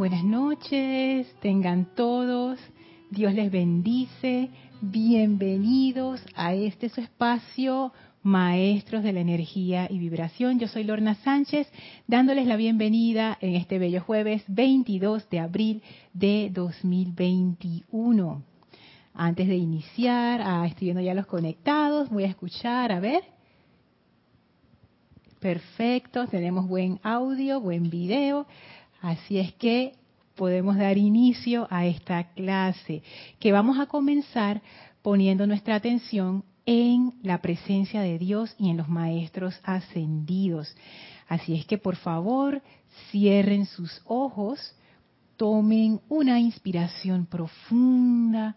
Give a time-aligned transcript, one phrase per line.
[0.00, 2.58] Buenas noches, tengan todos,
[3.10, 4.48] Dios les bendice,
[4.80, 10.58] bienvenidos a este su espacio, Maestros de la Energía y Vibración.
[10.58, 11.70] Yo soy Lorna Sánchez,
[12.06, 15.82] dándoles la bienvenida en este bello jueves 22 de abril
[16.14, 18.42] de 2021.
[19.12, 23.22] Antes de iniciar, ah, estoy viendo ya los conectados, voy a escuchar, a ver.
[25.40, 28.46] Perfecto, tenemos buen audio, buen video.
[29.00, 29.94] Así es que
[30.36, 33.02] podemos dar inicio a esta clase,
[33.38, 34.62] que vamos a comenzar
[35.02, 40.74] poniendo nuestra atención en la presencia de Dios y en los maestros ascendidos.
[41.28, 42.62] Así es que por favor
[43.10, 44.74] cierren sus ojos,
[45.36, 48.56] tomen una inspiración profunda,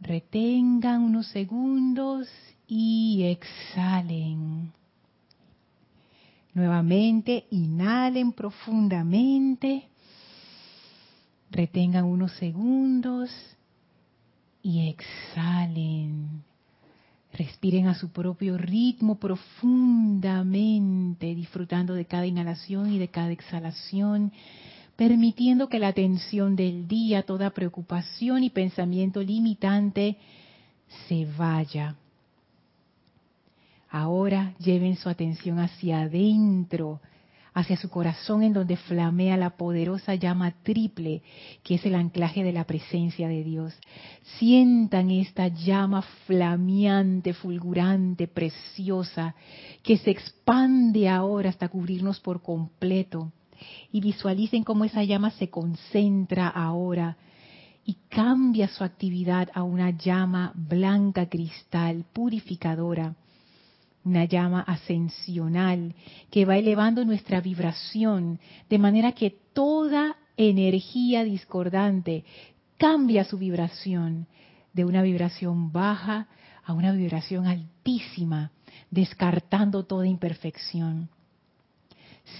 [0.00, 2.28] retengan unos segundos
[2.68, 4.72] y exhalen.
[6.56, 9.88] Nuevamente, inhalen profundamente,
[11.50, 13.30] retengan unos segundos
[14.62, 16.42] y exhalen.
[17.34, 24.32] Respiren a su propio ritmo profundamente, disfrutando de cada inhalación y de cada exhalación,
[24.96, 30.16] permitiendo que la tensión del día, toda preocupación y pensamiento limitante
[31.06, 31.96] se vaya
[33.88, 37.00] Ahora lleven su atención hacia adentro,
[37.56, 41.22] hacia su corazón en donde flamea la poderosa llama triple,
[41.62, 43.72] que es el anclaje de la presencia de Dios.
[44.38, 49.34] Sientan esta llama flameante, fulgurante, preciosa,
[49.82, 53.32] que se expande ahora hasta cubrirnos por completo.
[53.90, 57.16] Y visualicen cómo esa llama se concentra ahora
[57.86, 63.14] y cambia su actividad a una llama blanca cristal, purificadora
[64.06, 65.94] una llama ascensional
[66.30, 68.38] que va elevando nuestra vibración
[68.70, 72.24] de manera que toda energía discordante
[72.78, 74.28] cambia su vibración
[74.72, 76.28] de una vibración baja
[76.64, 78.52] a una vibración altísima,
[78.90, 81.08] descartando toda imperfección.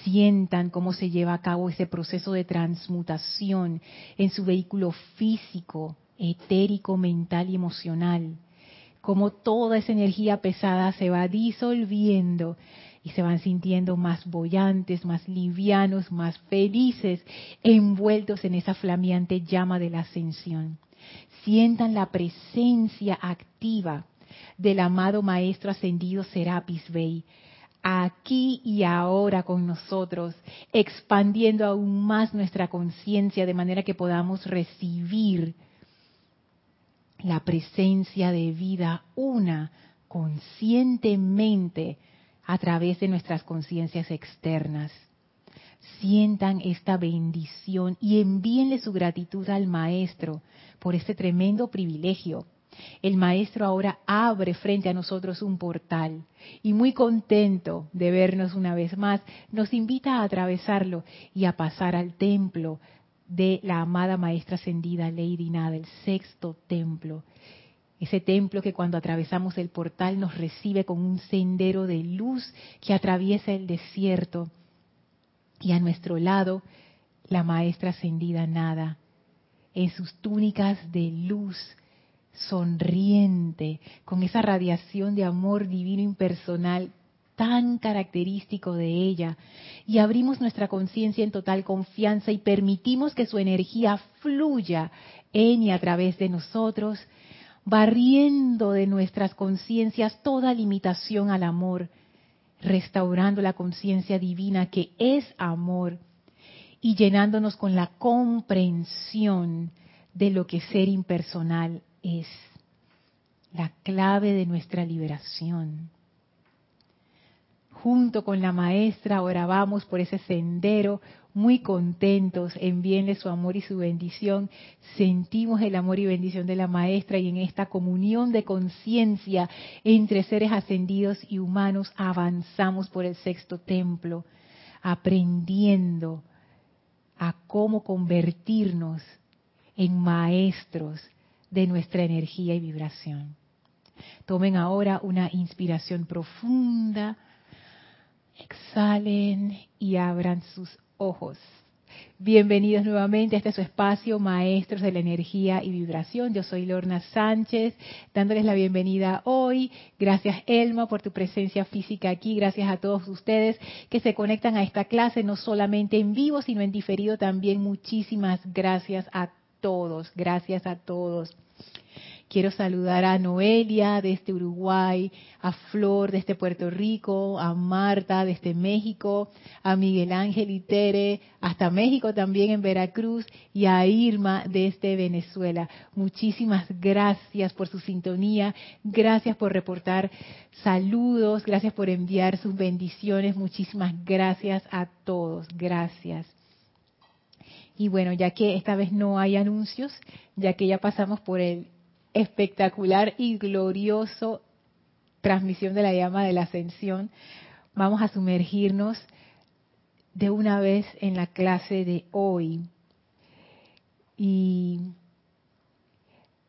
[0.05, 3.81] Sientan cómo se lleva a cabo ese proceso de transmutación
[4.19, 8.37] en su vehículo físico, etérico, mental y emocional
[9.07, 12.57] como toda esa energía pesada se va disolviendo
[13.05, 17.25] y se van sintiendo más bollantes, más livianos, más felices,
[17.63, 20.79] envueltos en esa flameante llama de la ascensión.
[21.45, 24.07] Sientan la presencia activa
[24.59, 27.23] del amado Maestro Ascendido Serapis Bey,
[27.85, 30.35] aquí y ahora con nosotros,
[30.73, 35.55] expandiendo aún más nuestra conciencia de manera que podamos recibir
[37.21, 39.73] la presencia de vida una
[40.09, 41.99] conscientemente
[42.45, 44.93] a través de nuestras conciencias externas.
[46.01, 50.43] Sientan esta bendición y envíenle su gratitud al Maestro
[50.79, 52.47] por este tremendo privilegio.
[53.03, 56.25] El Maestro ahora abre frente a nosotros un portal
[56.63, 61.05] y muy contento de vernos una vez más, nos invita a atravesarlo
[61.35, 62.79] y a pasar al templo
[63.29, 67.25] de la amada maestra ascendida Lady Nada, el sexto templo.
[67.99, 72.93] Ese templo que cuando atravesamos el portal nos recibe con un sendero de luz que
[72.93, 74.51] atraviesa el desierto.
[75.61, 76.63] Y a nuestro lado,
[77.29, 78.99] la maestra ascendida Nada,
[79.75, 81.57] en sus túnicas de luz,
[82.33, 86.93] sonriente, con esa radiación de amor divino impersonal
[87.37, 89.37] tan característico de ella.
[89.87, 94.91] Y abrimos nuestra conciencia en total confianza y permitimos que su energía fluya
[95.33, 96.99] en y a través de nosotros,
[97.65, 101.91] barriendo de nuestras conciencias toda limitación al amor,
[102.63, 105.99] restaurando la conciencia divina que es amor
[106.81, 109.73] y llenándonos con la comprensión
[110.15, 112.27] de lo que ser impersonal es,
[113.53, 115.91] la clave de nuestra liberación
[117.83, 121.01] junto con la maestra, ahora vamos por ese sendero
[121.35, 124.49] muy contentos, envíenle su amor y su bendición.
[124.97, 129.51] Sentimos el amor y bendición de la maestra y en esta comunión de conciencia
[129.85, 134.25] entre seres ascendidos y humanos avanzamos por el sexto templo,
[134.83, 136.23] aprendiendo
[137.19, 139.03] a cómo convertirnos
[139.77, 141.03] en maestros
[141.51, 143.37] de nuestra energía y vibración.
[144.25, 147.19] Tomen ahora una inspiración profunda
[148.39, 151.39] Exhalen y abran sus ojos.
[152.19, 156.35] Bienvenidos nuevamente a este su espacio, Maestros de la Energía y Vibración.
[156.35, 157.75] Yo soy Lorna Sánchez,
[158.15, 159.71] dándoles la bienvenida hoy.
[159.99, 162.37] Gracias, Elma, por tu presencia física aquí.
[162.37, 166.61] Gracias a todos ustedes que se conectan a esta clase, no solamente en vivo, sino
[166.61, 167.63] en diferido también.
[167.63, 169.31] Muchísimas gracias a
[169.61, 170.13] todos.
[170.15, 171.35] Gracias a todos.
[172.29, 179.31] Quiero saludar a Noelia desde Uruguay, a Flor desde Puerto Rico, a Marta desde México,
[179.63, 183.25] a Miguel Ángel y Tere hasta México también en Veracruz
[183.55, 185.69] y a Irma desde Venezuela.
[185.95, 190.11] Muchísimas gracias por su sintonía, gracias por reportar
[190.65, 196.27] saludos, gracias por enviar sus bendiciones, muchísimas gracias a todos, gracias.
[197.79, 199.93] Y bueno, ya que esta vez no hay anuncios,
[200.35, 201.69] ya que ya pasamos por el
[202.17, 204.41] espectacular y glorioso
[205.21, 207.11] transmisión de la llama de la ascensión,
[207.75, 208.99] vamos a sumergirnos
[210.15, 212.71] de una vez en la clase de hoy.
[214.17, 214.81] Y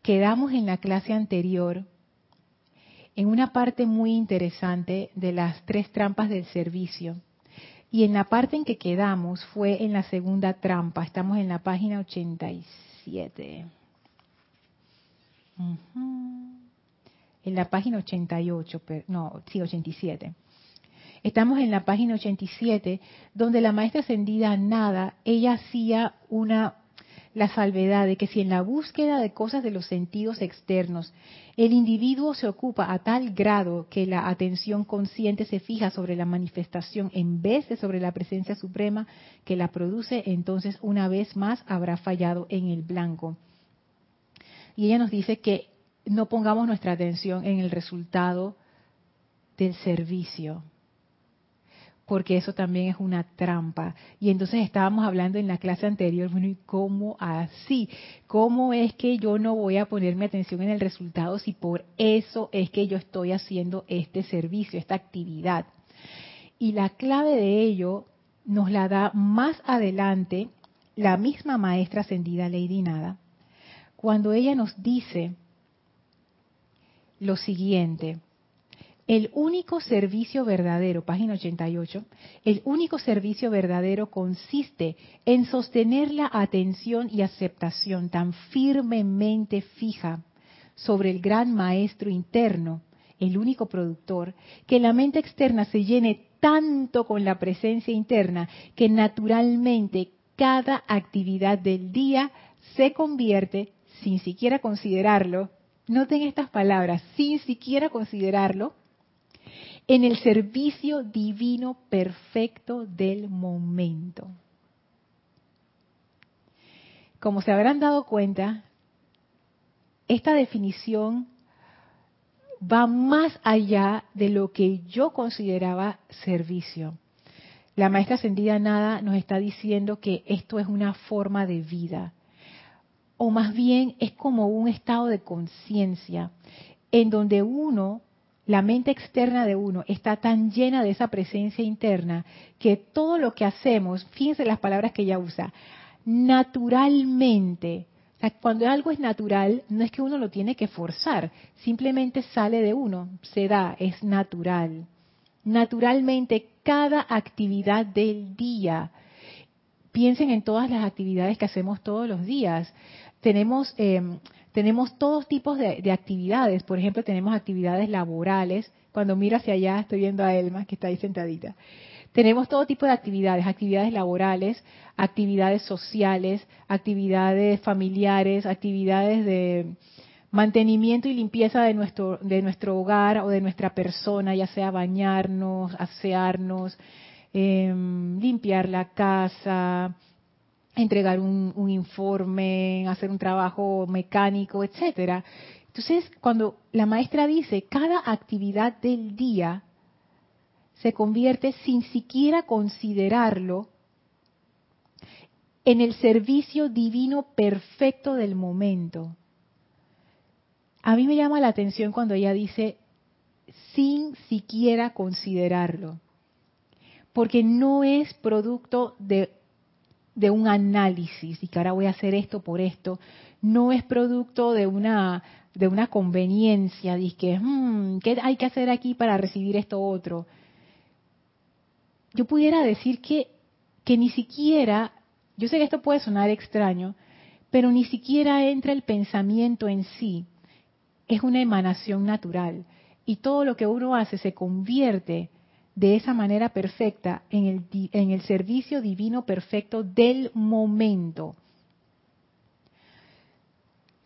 [0.03, 1.83] quedamos en la clase anterior
[3.17, 7.17] en una parte muy interesante de las tres trampas del servicio.
[7.91, 11.03] Y en la parte en que quedamos fue en la segunda trampa.
[11.03, 13.65] Estamos en la página 87
[15.59, 20.33] en la página 88, no, sí, 87.
[21.23, 22.99] Estamos en la página 87,
[23.33, 26.75] donde la maestra ascendida Nada, ella hacía una
[27.33, 31.13] la salvedad de que si en la búsqueda de cosas de los sentidos externos
[31.55, 36.25] el individuo se ocupa a tal grado que la atención consciente se fija sobre la
[36.25, 39.05] manifestación en vez de sobre la presencia suprema
[39.43, 43.37] que la produce, entonces una vez más habrá fallado en el blanco.
[44.77, 45.71] Y ella nos dice que
[46.05, 48.55] no pongamos nuestra atención en el resultado
[49.57, 50.63] del servicio,
[52.05, 53.95] porque eso también es una trampa.
[54.19, 57.89] Y entonces estábamos hablando en la clase anterior, bueno, ¿y cómo así?
[58.27, 62.49] ¿Cómo es que yo no voy a ponerme atención en el resultado si por eso
[62.51, 65.65] es que yo estoy haciendo este servicio, esta actividad?
[66.59, 68.05] Y la clave de ello
[68.45, 70.49] nos la da más adelante
[70.95, 73.17] la misma maestra ascendida Lady Nada,
[73.97, 75.35] cuando ella nos dice
[77.19, 78.19] lo siguiente.
[79.07, 82.05] El único servicio verdadero, página 88,
[82.43, 90.23] el único servicio verdadero consiste en sostener la atención y aceptación tan firmemente fija
[90.75, 92.81] sobre el gran maestro interno,
[93.19, 94.35] el único productor,
[94.67, 101.57] que la mente externa se llene tanto con la presencia interna que naturalmente cada actividad
[101.57, 102.31] del día
[102.75, 103.71] se convierte,
[104.01, 105.49] sin siquiera considerarlo,
[105.87, 108.73] noten estas palabras, sin siquiera considerarlo,
[109.87, 114.27] en el servicio divino perfecto del momento.
[117.19, 118.65] Como se habrán dado cuenta,
[120.07, 121.27] esta definición
[122.61, 126.97] va más allá de lo que yo consideraba servicio.
[127.75, 132.13] La maestra ascendida nada nos está diciendo que esto es una forma de vida
[133.17, 136.31] o más bien es como un estado de conciencia
[136.91, 138.01] en donde uno,
[138.45, 142.25] la mente externa de uno, está tan llena de esa presencia interna
[142.59, 145.53] que todo lo que hacemos, fíjense las palabras que ella usa,
[146.05, 147.87] naturalmente,
[148.41, 152.73] cuando algo es natural, no es que uno lo tiene que forzar, simplemente sale de
[152.73, 154.85] uno, se da, es natural.
[155.43, 158.91] Naturalmente, cada actividad del día,
[159.97, 162.71] piensen en todas las actividades que hacemos todos los días
[163.19, 163.99] tenemos, eh,
[164.51, 166.61] tenemos todos tipos de, actividades.
[166.61, 168.71] Por ejemplo, tenemos actividades laborales.
[168.91, 171.55] Cuando miro hacia allá, estoy viendo a Elma, que está ahí sentadita.
[172.11, 174.63] Tenemos todo tipo de actividades, actividades laborales,
[174.95, 179.65] actividades sociales, actividades familiares, actividades de
[180.29, 185.75] mantenimiento y limpieza de nuestro, de nuestro hogar o de nuestra persona, ya sea bañarnos,
[185.79, 186.77] asearnos,
[187.39, 189.95] em, limpiar la casa,
[190.75, 195.23] entregar un, informe, hacer un trabajo mecánico, etcétera.
[195.67, 199.61] Entonces, cuando la maestra dice cada actividad del día
[200.81, 203.69] se convierte sin siquiera considerarlo
[205.63, 209.15] en el servicio divino perfecto del momento.
[210.81, 212.77] A mí me llama la atención cuando ella dice
[213.75, 215.99] sin siquiera considerarlo,
[217.17, 222.61] porque no es producto de un análisis y que ahora voy a hacer esto por
[222.61, 222.99] esto,
[223.41, 225.23] no es producto de una
[225.55, 230.27] de una conveniencia, de que hmm, ¿qué hay que hacer aquí para recibir esto otro?
[232.13, 233.29] Yo pudiera decir que,
[233.83, 234.91] que ni siquiera
[235.37, 236.93] yo sé que esto puede sonar extraño,
[237.49, 240.27] pero ni siquiera entra el pensamiento en sí.
[241.07, 242.65] Es una emanación natural.
[243.07, 245.31] Y todo lo que uno hace se convierte
[245.77, 251.35] de esa manera perfecta en el, en el servicio divino perfecto del momento.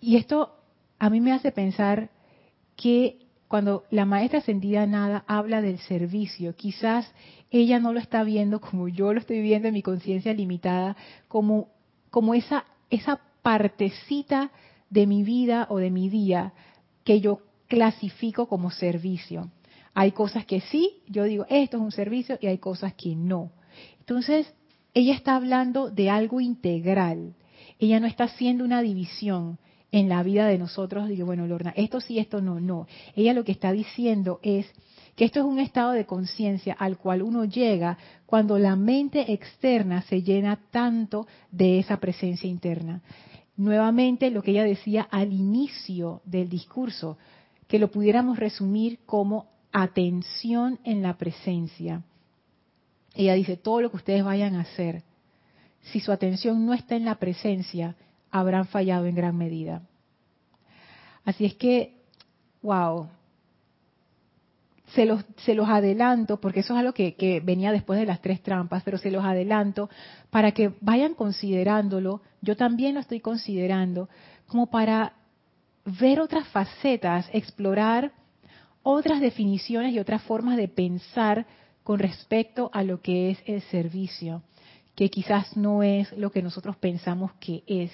[0.02, 0.54] Y esto
[1.00, 2.10] a mí me hace pensar
[2.76, 7.10] que cuando la maestra ascendida nada habla del servicio, quizás
[7.52, 10.98] ella no lo está viendo como yo lo estoy viendo en mi conciencia limitada,
[11.30, 11.70] como,
[12.10, 14.52] como esa, esa partecita
[14.90, 16.52] de mi vida o de mi día
[17.06, 19.50] que yo clasifico como servicio.
[19.94, 23.52] Hay cosas que sí, yo digo, esto es un servicio y hay cosas que no.
[24.00, 24.54] Entonces,
[24.94, 27.36] ella está hablando de algo integral.
[27.80, 29.58] Ella no está haciendo una división
[29.92, 32.88] en la vida de nosotros, digo, bueno, Lorna, esto sí, esto no, no.
[33.16, 34.66] Ella lo que está diciendo es
[35.16, 40.02] que esto es un estado de conciencia al cual uno llega cuando la mente externa
[40.04, 43.02] se llena tanto de esa presencia interna.
[43.58, 47.18] Nuevamente lo que ella decía al inicio del discurso,
[47.68, 52.04] que lo pudiéramos resumir como atención en la presencia.
[53.14, 55.04] Ella dice, todo lo que ustedes vayan a hacer,
[55.82, 57.96] si su atención no está en la presencia,
[58.30, 59.82] habrán fallado en gran medida.
[61.26, 61.96] Así es que,
[62.62, 63.08] wow,
[64.94, 68.98] se los, adelanto, porque eso es algo que, venía después de las tres trampas, pero
[68.98, 69.90] se los adelanto
[70.30, 74.10] para que vayan considerándolo, yo también lo estoy considerando,
[74.48, 75.14] como para
[75.86, 78.12] ver otras facetas, explorar
[78.84, 81.46] otras definiciones y otras formas de pensar
[81.84, 84.44] con respecto a lo que es el servicio,
[84.96, 87.92] que quizás no es lo que nosotros pensamos que es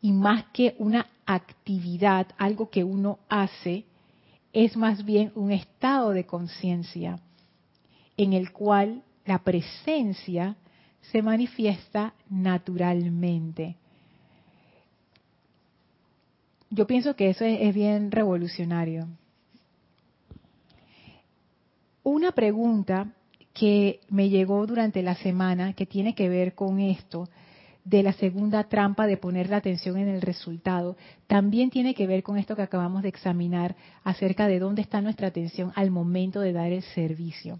[0.00, 3.84] y más que una actividad, algo que uno hace,
[4.52, 7.18] es más bien un estado de conciencia
[8.16, 10.56] en el cual la presencia
[11.00, 13.76] se manifiesta naturalmente.
[16.70, 19.08] Yo pienso que eso es, bien revolucionario.
[22.08, 23.08] Una pregunta
[23.52, 27.28] que me llegó durante la semana que tiene que ver con esto
[27.82, 30.96] de la segunda trampa de poner la atención en el resultado
[31.26, 35.26] también tiene que ver con esto que acabamos de examinar acerca de dónde está nuestra
[35.26, 37.58] atención al momento de dar el servicio.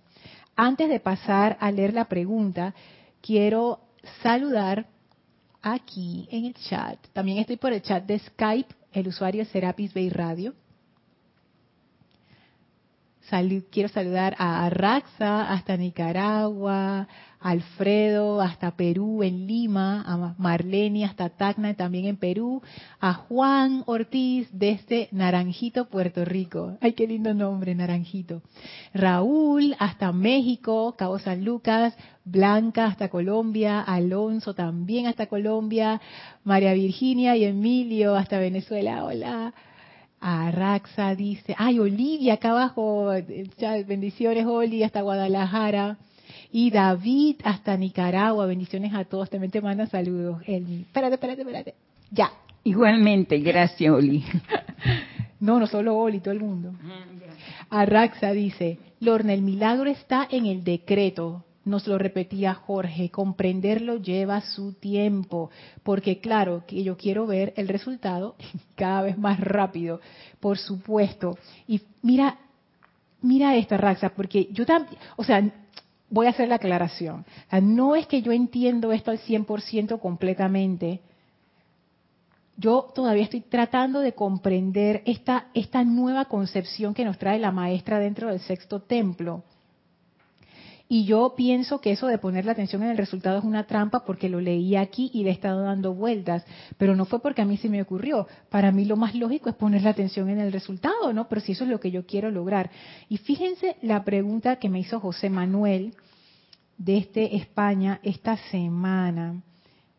[0.54, 2.72] Antes de pasar a leer la pregunta,
[3.20, 3.80] quiero
[4.22, 4.86] saludar
[5.60, 7.04] aquí en el chat.
[7.12, 10.54] También estoy por el chat de Skype, el usuario es Serapis Bay Radio
[13.70, 17.08] quiero saludar a Raxa hasta Nicaragua,
[17.40, 22.62] Alfredo hasta Perú, en Lima, a Marlene hasta Tacna, también en Perú,
[23.00, 26.76] a Juan Ortiz desde Naranjito, Puerto Rico.
[26.80, 28.42] Ay, qué lindo nombre, Naranjito.
[28.94, 36.00] Raúl hasta México, Cabo San Lucas, Blanca hasta Colombia, Alonso también hasta Colombia,
[36.42, 39.04] María Virginia y Emilio hasta Venezuela.
[39.04, 39.54] Hola.
[40.20, 43.12] Raxa dice, ay, Olivia, acá abajo,
[43.86, 45.98] bendiciones, Oli, hasta Guadalajara.
[46.52, 50.40] Y David, hasta Nicaragua, bendiciones a todos, también te manda saludos.
[50.46, 51.74] Espérate, espérate, espérate.
[52.10, 52.30] Ya.
[52.64, 54.24] Igualmente, gracias, Oli.
[55.40, 56.72] no, no solo Oli, todo el mundo.
[57.70, 64.40] Raxa dice, Lorna, el milagro está en el decreto, nos lo repetía Jorge, comprenderlo lleva
[64.40, 65.50] su tiempo,
[65.82, 68.36] porque claro que yo quiero ver el resultado
[68.76, 70.00] cada vez más rápido,
[70.40, 71.36] por supuesto.
[71.66, 72.38] Y mira,
[73.20, 75.42] mira esta Raxa, porque yo también, o sea,
[76.08, 77.26] voy a hacer la aclaración.
[77.60, 81.00] no es que yo entiendo esto al 100% completamente.
[82.56, 87.98] Yo todavía estoy tratando de comprender esta, esta nueva concepción que nos trae la maestra
[87.98, 89.42] dentro del sexto templo
[90.88, 94.04] y yo pienso que eso de poner la atención en el resultado es una trampa
[94.04, 96.44] porque lo leí aquí y le he estado dando vueltas,
[96.78, 98.28] pero no fue porque a mí se me ocurrió.
[98.50, 101.28] Para mí lo más lógico es poner la atención en el resultado, ¿no?
[101.28, 102.70] Pero si eso es lo que yo quiero lograr.
[103.08, 105.94] Y fíjense la pregunta que me hizo José Manuel
[106.78, 109.42] de este España esta semana.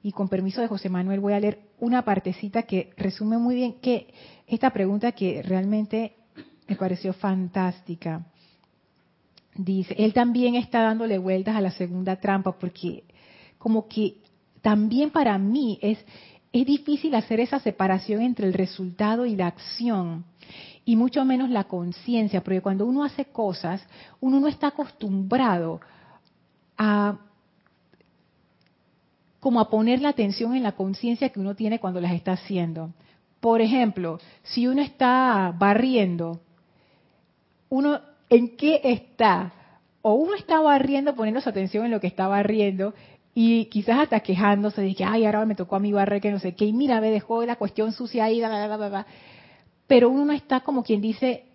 [0.02, 3.82] Y con permiso de José Manuel voy a leer una partecita que resume muy bien
[3.82, 4.14] que
[4.48, 6.16] esta pregunta que realmente
[6.70, 8.26] me pareció fantástica
[9.58, 13.04] dice, él también está dándole vueltas a la segunda trampa porque
[13.58, 14.18] como que
[14.62, 15.98] también para mí es,
[16.52, 20.26] es difícil hacer esa separación entre el resultado y la acción
[20.86, 23.86] y mucho menos la conciencia, porque cuando uno hace cosas,
[24.22, 25.82] uno no está acostumbrado
[26.78, 27.20] a
[29.40, 32.94] como a poner la atención en la conciencia que uno tiene cuando las está haciendo.
[33.40, 36.42] Por ejemplo, si uno está barriendo,
[37.70, 39.54] uno ¿en qué está?
[40.02, 42.94] O uno está barriendo poniendo su atención en lo que está barriendo
[43.34, 46.40] y quizás hasta quejándose de que, ay, ahora me tocó a mi barrer que no
[46.40, 48.42] sé qué, y mira, me dejó la cuestión sucia ahí,
[49.86, 51.46] pero uno no está como quien dice,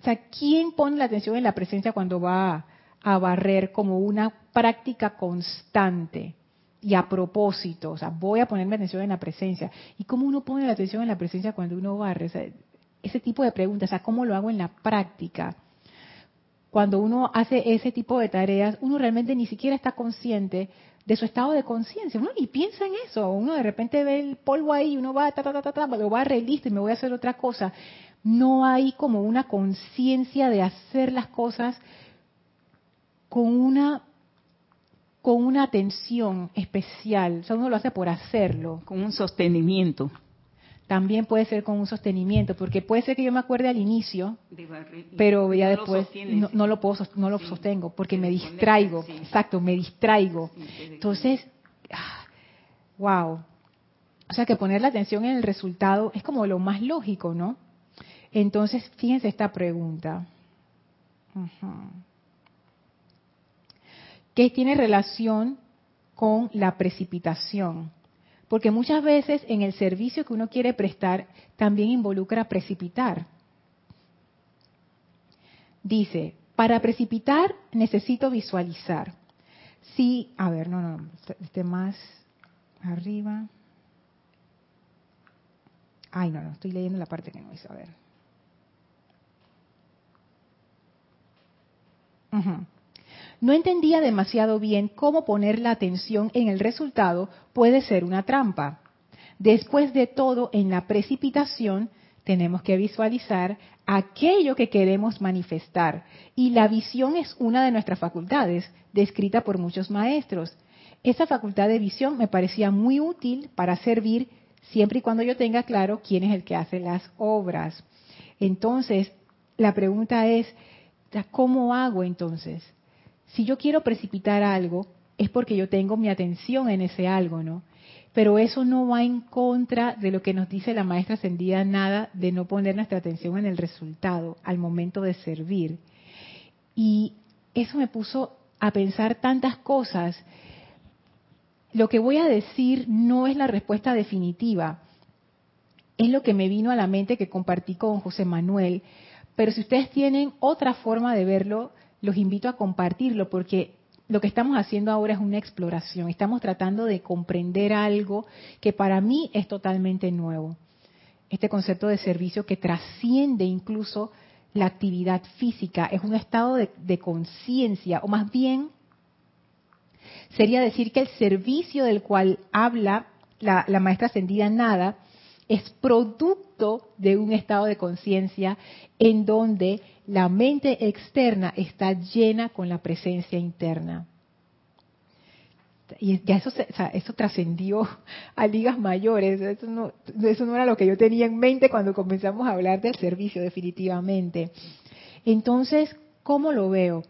[0.00, 2.66] o sea, ¿quién pone la atención en la presencia cuando va
[3.02, 6.34] a barrer como una práctica constante?
[6.82, 9.72] y a propósito, o sea, voy a ponerme atención en la presencia.
[9.98, 12.30] ¿Y cómo uno pone la atención en la presencia cuando uno barre?
[13.02, 15.56] ese tipo de preguntas, o sea, ¿cómo lo hago en la práctica?
[16.76, 20.68] Cuando uno hace ese tipo de tareas, uno realmente ni siquiera está consciente
[21.06, 22.20] de su estado de conciencia.
[22.20, 23.30] Uno ni piensa en eso.
[23.30, 26.38] Uno de repente ve el polvo ahí, uno va, ta, ta, ta, ta, lo barre
[26.42, 27.72] listo y me voy a hacer otra cosa.
[28.22, 31.80] No hay como una conciencia de hacer las cosas
[33.30, 34.02] con una
[35.22, 37.38] con una atención especial.
[37.40, 38.82] O sea, uno lo hace por hacerlo.
[38.84, 40.10] Con un sostenimiento.
[40.86, 44.36] También puede ser con un sostenimiento, porque puede ser que yo me acuerde al inicio,
[45.16, 46.06] pero ya después
[46.52, 49.04] no, lo puedo, no lo sostengo, porque me distraigo.
[49.08, 50.50] Exacto, me distraigo.
[50.80, 51.44] Entonces,
[52.98, 53.40] wow.
[54.28, 57.56] O sea que poner la atención en el resultado es como lo más lógico, ¿no?
[58.30, 60.26] Entonces, fíjense esta pregunta
[64.34, 65.58] que tiene relación
[66.14, 67.90] con la precipitación.
[68.48, 71.26] Porque muchas veces en el servicio que uno quiere prestar
[71.56, 73.26] también involucra precipitar.
[75.82, 79.14] Dice, para precipitar necesito visualizar.
[79.94, 81.08] Sí, a ver, no, no,
[81.40, 81.96] este más
[82.82, 83.46] arriba.
[86.10, 87.88] Ay, no, no, estoy leyendo la parte que no hice, a ver.
[93.40, 98.80] No entendía demasiado bien cómo poner la atención en el resultado puede ser una trampa.
[99.38, 101.90] Después de todo, en la precipitación
[102.24, 106.04] tenemos que visualizar aquello que queremos manifestar.
[106.34, 110.56] Y la visión es una de nuestras facultades, descrita por muchos maestros.
[111.02, 114.28] Esa facultad de visión me parecía muy útil para servir
[114.72, 117.84] siempre y cuando yo tenga claro quién es el que hace las obras.
[118.40, 119.12] Entonces,
[119.56, 120.52] la pregunta es,
[121.30, 122.64] ¿cómo hago entonces?
[123.26, 124.86] Si yo quiero precipitar algo,
[125.18, 127.62] es porque yo tengo mi atención en ese algo, ¿no?
[128.12, 132.08] Pero eso no va en contra de lo que nos dice la maestra ascendida nada
[132.14, 135.78] de no poner nuestra atención en el resultado al momento de servir.
[136.74, 137.12] Y
[137.54, 140.18] eso me puso a pensar tantas cosas.
[141.72, 144.80] Lo que voy a decir no es la respuesta definitiva,
[145.98, 148.82] es lo que me vino a la mente que compartí con José Manuel,
[149.34, 151.72] pero si ustedes tienen otra forma de verlo,
[152.06, 153.74] los invito a compartirlo porque
[154.08, 156.08] lo que estamos haciendo ahora es una exploración.
[156.08, 158.26] Estamos tratando de comprender algo
[158.60, 160.56] que para mí es totalmente nuevo.
[161.28, 164.12] Este concepto de servicio que trasciende incluso
[164.54, 168.70] la actividad física, es un estado de, conciencia, o más bien
[170.30, 173.08] sería decir que el servicio del cual habla
[173.40, 174.96] la, la maestra ascendida Nada
[175.48, 178.58] es producto de un estado de conciencia
[178.98, 184.06] en donde la mente externa está llena con la presencia interna.
[186.00, 186.50] Y ya eso,
[186.92, 187.88] eso trascendió
[188.34, 189.40] a ligas mayores.
[189.40, 189.92] Eso no,
[190.24, 193.40] eso no era lo que yo tenía en mente cuando comenzamos a hablar del servicio,
[193.40, 194.50] definitivamente.
[195.24, 197.04] Entonces, ¿cómo lo veo?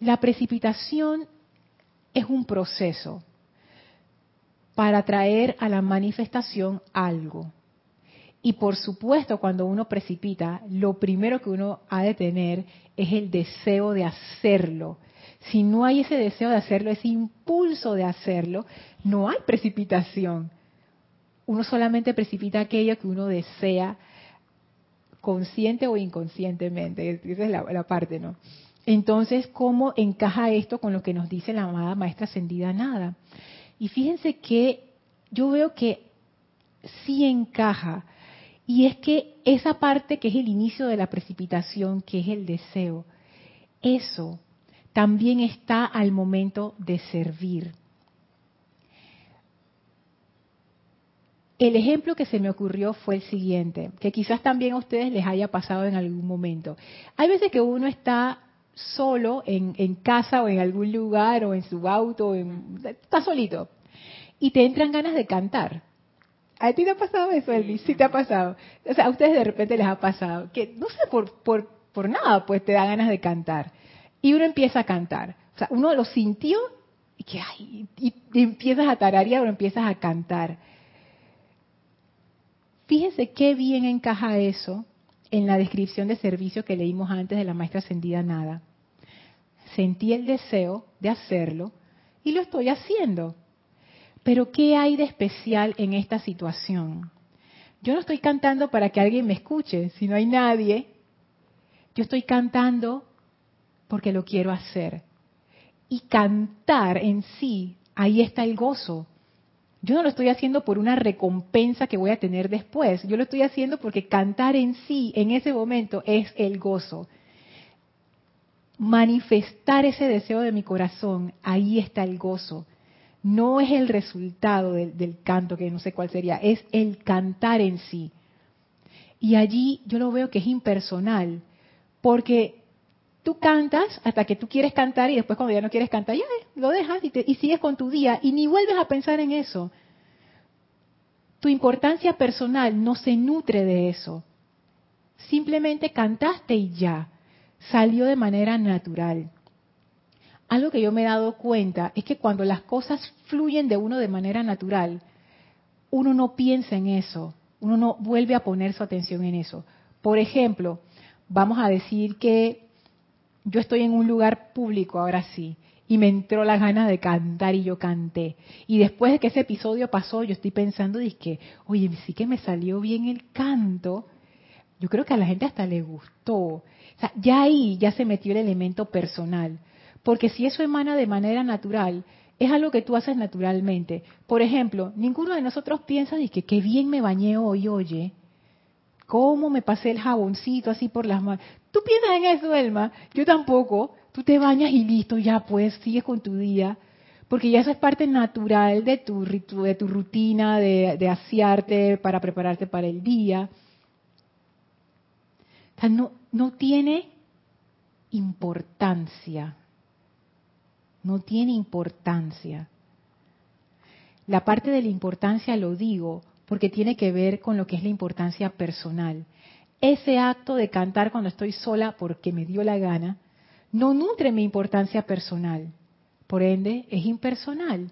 [0.00, 1.26] La precipitación
[2.14, 3.22] es un proceso
[4.74, 7.52] para traer a la manifestación algo.
[8.42, 12.64] Y por supuesto, cuando uno precipita, lo primero que uno ha de tener
[12.96, 14.98] es el deseo de hacerlo.
[15.50, 18.66] Si no hay ese deseo de hacerlo, ese impulso de hacerlo,
[19.04, 20.50] no hay precipitación.
[21.46, 23.96] Uno solamente precipita aquello que uno desea
[25.20, 27.20] consciente o inconscientemente.
[27.24, 28.36] Esa es la, la parte, ¿no?
[28.86, 33.14] Entonces, ¿cómo encaja esto con lo que nos dice la amada maestra ascendida Nada?
[33.80, 34.90] Y fíjense que
[35.30, 36.10] yo veo que
[37.04, 38.04] sí encaja,
[38.66, 42.44] y es que esa parte que es el inicio de la precipitación, que es el
[42.44, 43.06] deseo,
[43.80, 44.38] eso
[44.92, 47.72] también está al momento de servir.
[51.58, 55.26] El ejemplo que se me ocurrió fue el siguiente, que quizás también a ustedes les
[55.26, 56.76] haya pasado en algún momento.
[57.16, 58.40] Hay veces que uno está
[58.94, 63.68] solo en, casa o en algún lugar o en su auto, está solito,
[64.38, 65.82] y te entran ganas de cantar.
[66.58, 67.80] ¿A ti te ha pasado eso, Elvis?
[67.82, 68.56] Sí, te ha pasado.
[68.84, 72.08] O sea, a ustedes de repente les ha pasado que, no sé, por, por, por
[72.08, 73.72] nada, pues te da ganas de cantar.
[74.20, 75.36] Y uno empieza a cantar.
[75.54, 76.58] O sea, uno lo sintió
[77.16, 80.58] y que, ay, y, empiezas a tararear o empiezas a cantar.
[82.86, 84.84] Fíjense qué bien encaja eso
[85.30, 88.62] en la descripción de servicio que leímos antes de la maestra ascendida Nada.
[89.74, 91.72] Sentí el deseo de hacerlo
[92.24, 93.34] y lo estoy haciendo.
[94.22, 97.10] Pero ¿qué hay de especial en esta situación?
[97.82, 100.88] Yo no estoy cantando para que alguien me escuche, si no hay nadie.
[101.94, 103.04] Yo estoy cantando
[103.88, 105.02] porque lo quiero hacer.
[105.88, 109.06] Y cantar en sí, ahí está el gozo.
[109.82, 113.02] Yo no lo estoy haciendo por una recompensa que voy a tener después.
[113.04, 117.08] Yo lo estoy haciendo porque cantar en sí, en ese momento, es el gozo.
[118.80, 122.66] Manifestar ese deseo de mi corazón, ahí está el gozo
[123.22, 127.78] no es el resultado del, canto, que no sé cuál sería, es el cantar en
[127.78, 128.10] sí.
[129.18, 131.42] Y allí yo lo veo que es impersonal,
[132.00, 132.62] porque
[133.22, 136.24] tú cantas hasta que tú quieres cantar y después cuando ya no quieres cantar, ya
[136.54, 139.70] lo dejas y, y sigues con tu día y ni vuelves a pensar en eso.
[141.40, 144.24] Tu importancia personal no se nutre de eso.
[145.28, 147.08] Simplemente cantaste y ya.
[147.70, 149.30] Salió de manera natural
[150.50, 153.98] algo que yo me he dado cuenta es que cuando las cosas fluyen de uno
[153.98, 155.00] de manera natural,
[155.90, 159.64] uno no piensa en eso, uno no vuelve a poner su atención en eso.
[160.02, 160.80] Por ejemplo,
[161.28, 162.66] vamos a decir que
[163.44, 167.54] yo estoy en un lugar público ahora sí, y me entró la gana de cantar
[167.54, 168.36] y yo canté.
[168.66, 172.38] Y después de que ese episodio pasó, yo estoy pensando, que, oye, sí que me
[172.38, 174.06] salió bien el canto.
[174.78, 176.62] Yo creo que a la gente hasta le gustó.
[177.16, 179.58] Ya ahí ya se metió el elemento personal.
[180.02, 182.04] Porque si eso emana de manera natural,
[182.38, 184.02] es algo que tú haces naturalmente.
[184.26, 188.12] Por ejemplo, ninguno de nosotros piensa de que qué bien me bañé hoy, oye.
[189.06, 191.44] ¿Cómo me pasé el jaboncito así por las manos?
[191.70, 192.92] ¿Tú piensas en eso, Elma?
[193.12, 193.94] Yo tampoco.
[194.12, 196.78] Tú te bañas y listo, ya pues, sigues con tu día.
[197.28, 202.20] Porque ya eso es parte natural de tu, de tu rutina, de, de asearte para
[202.20, 203.48] prepararte para el día.
[205.76, 207.10] O sea, no, no tiene
[208.10, 209.56] importancia
[211.02, 212.68] no tiene importancia.
[214.26, 217.82] La parte de la importancia lo digo porque tiene que ver con lo que es
[217.82, 219.24] la importancia personal.
[219.80, 223.16] Ese acto de cantar cuando estoy sola porque me dio la gana,
[223.72, 225.72] no nutre mi importancia personal.
[226.26, 227.90] Por ende, es impersonal.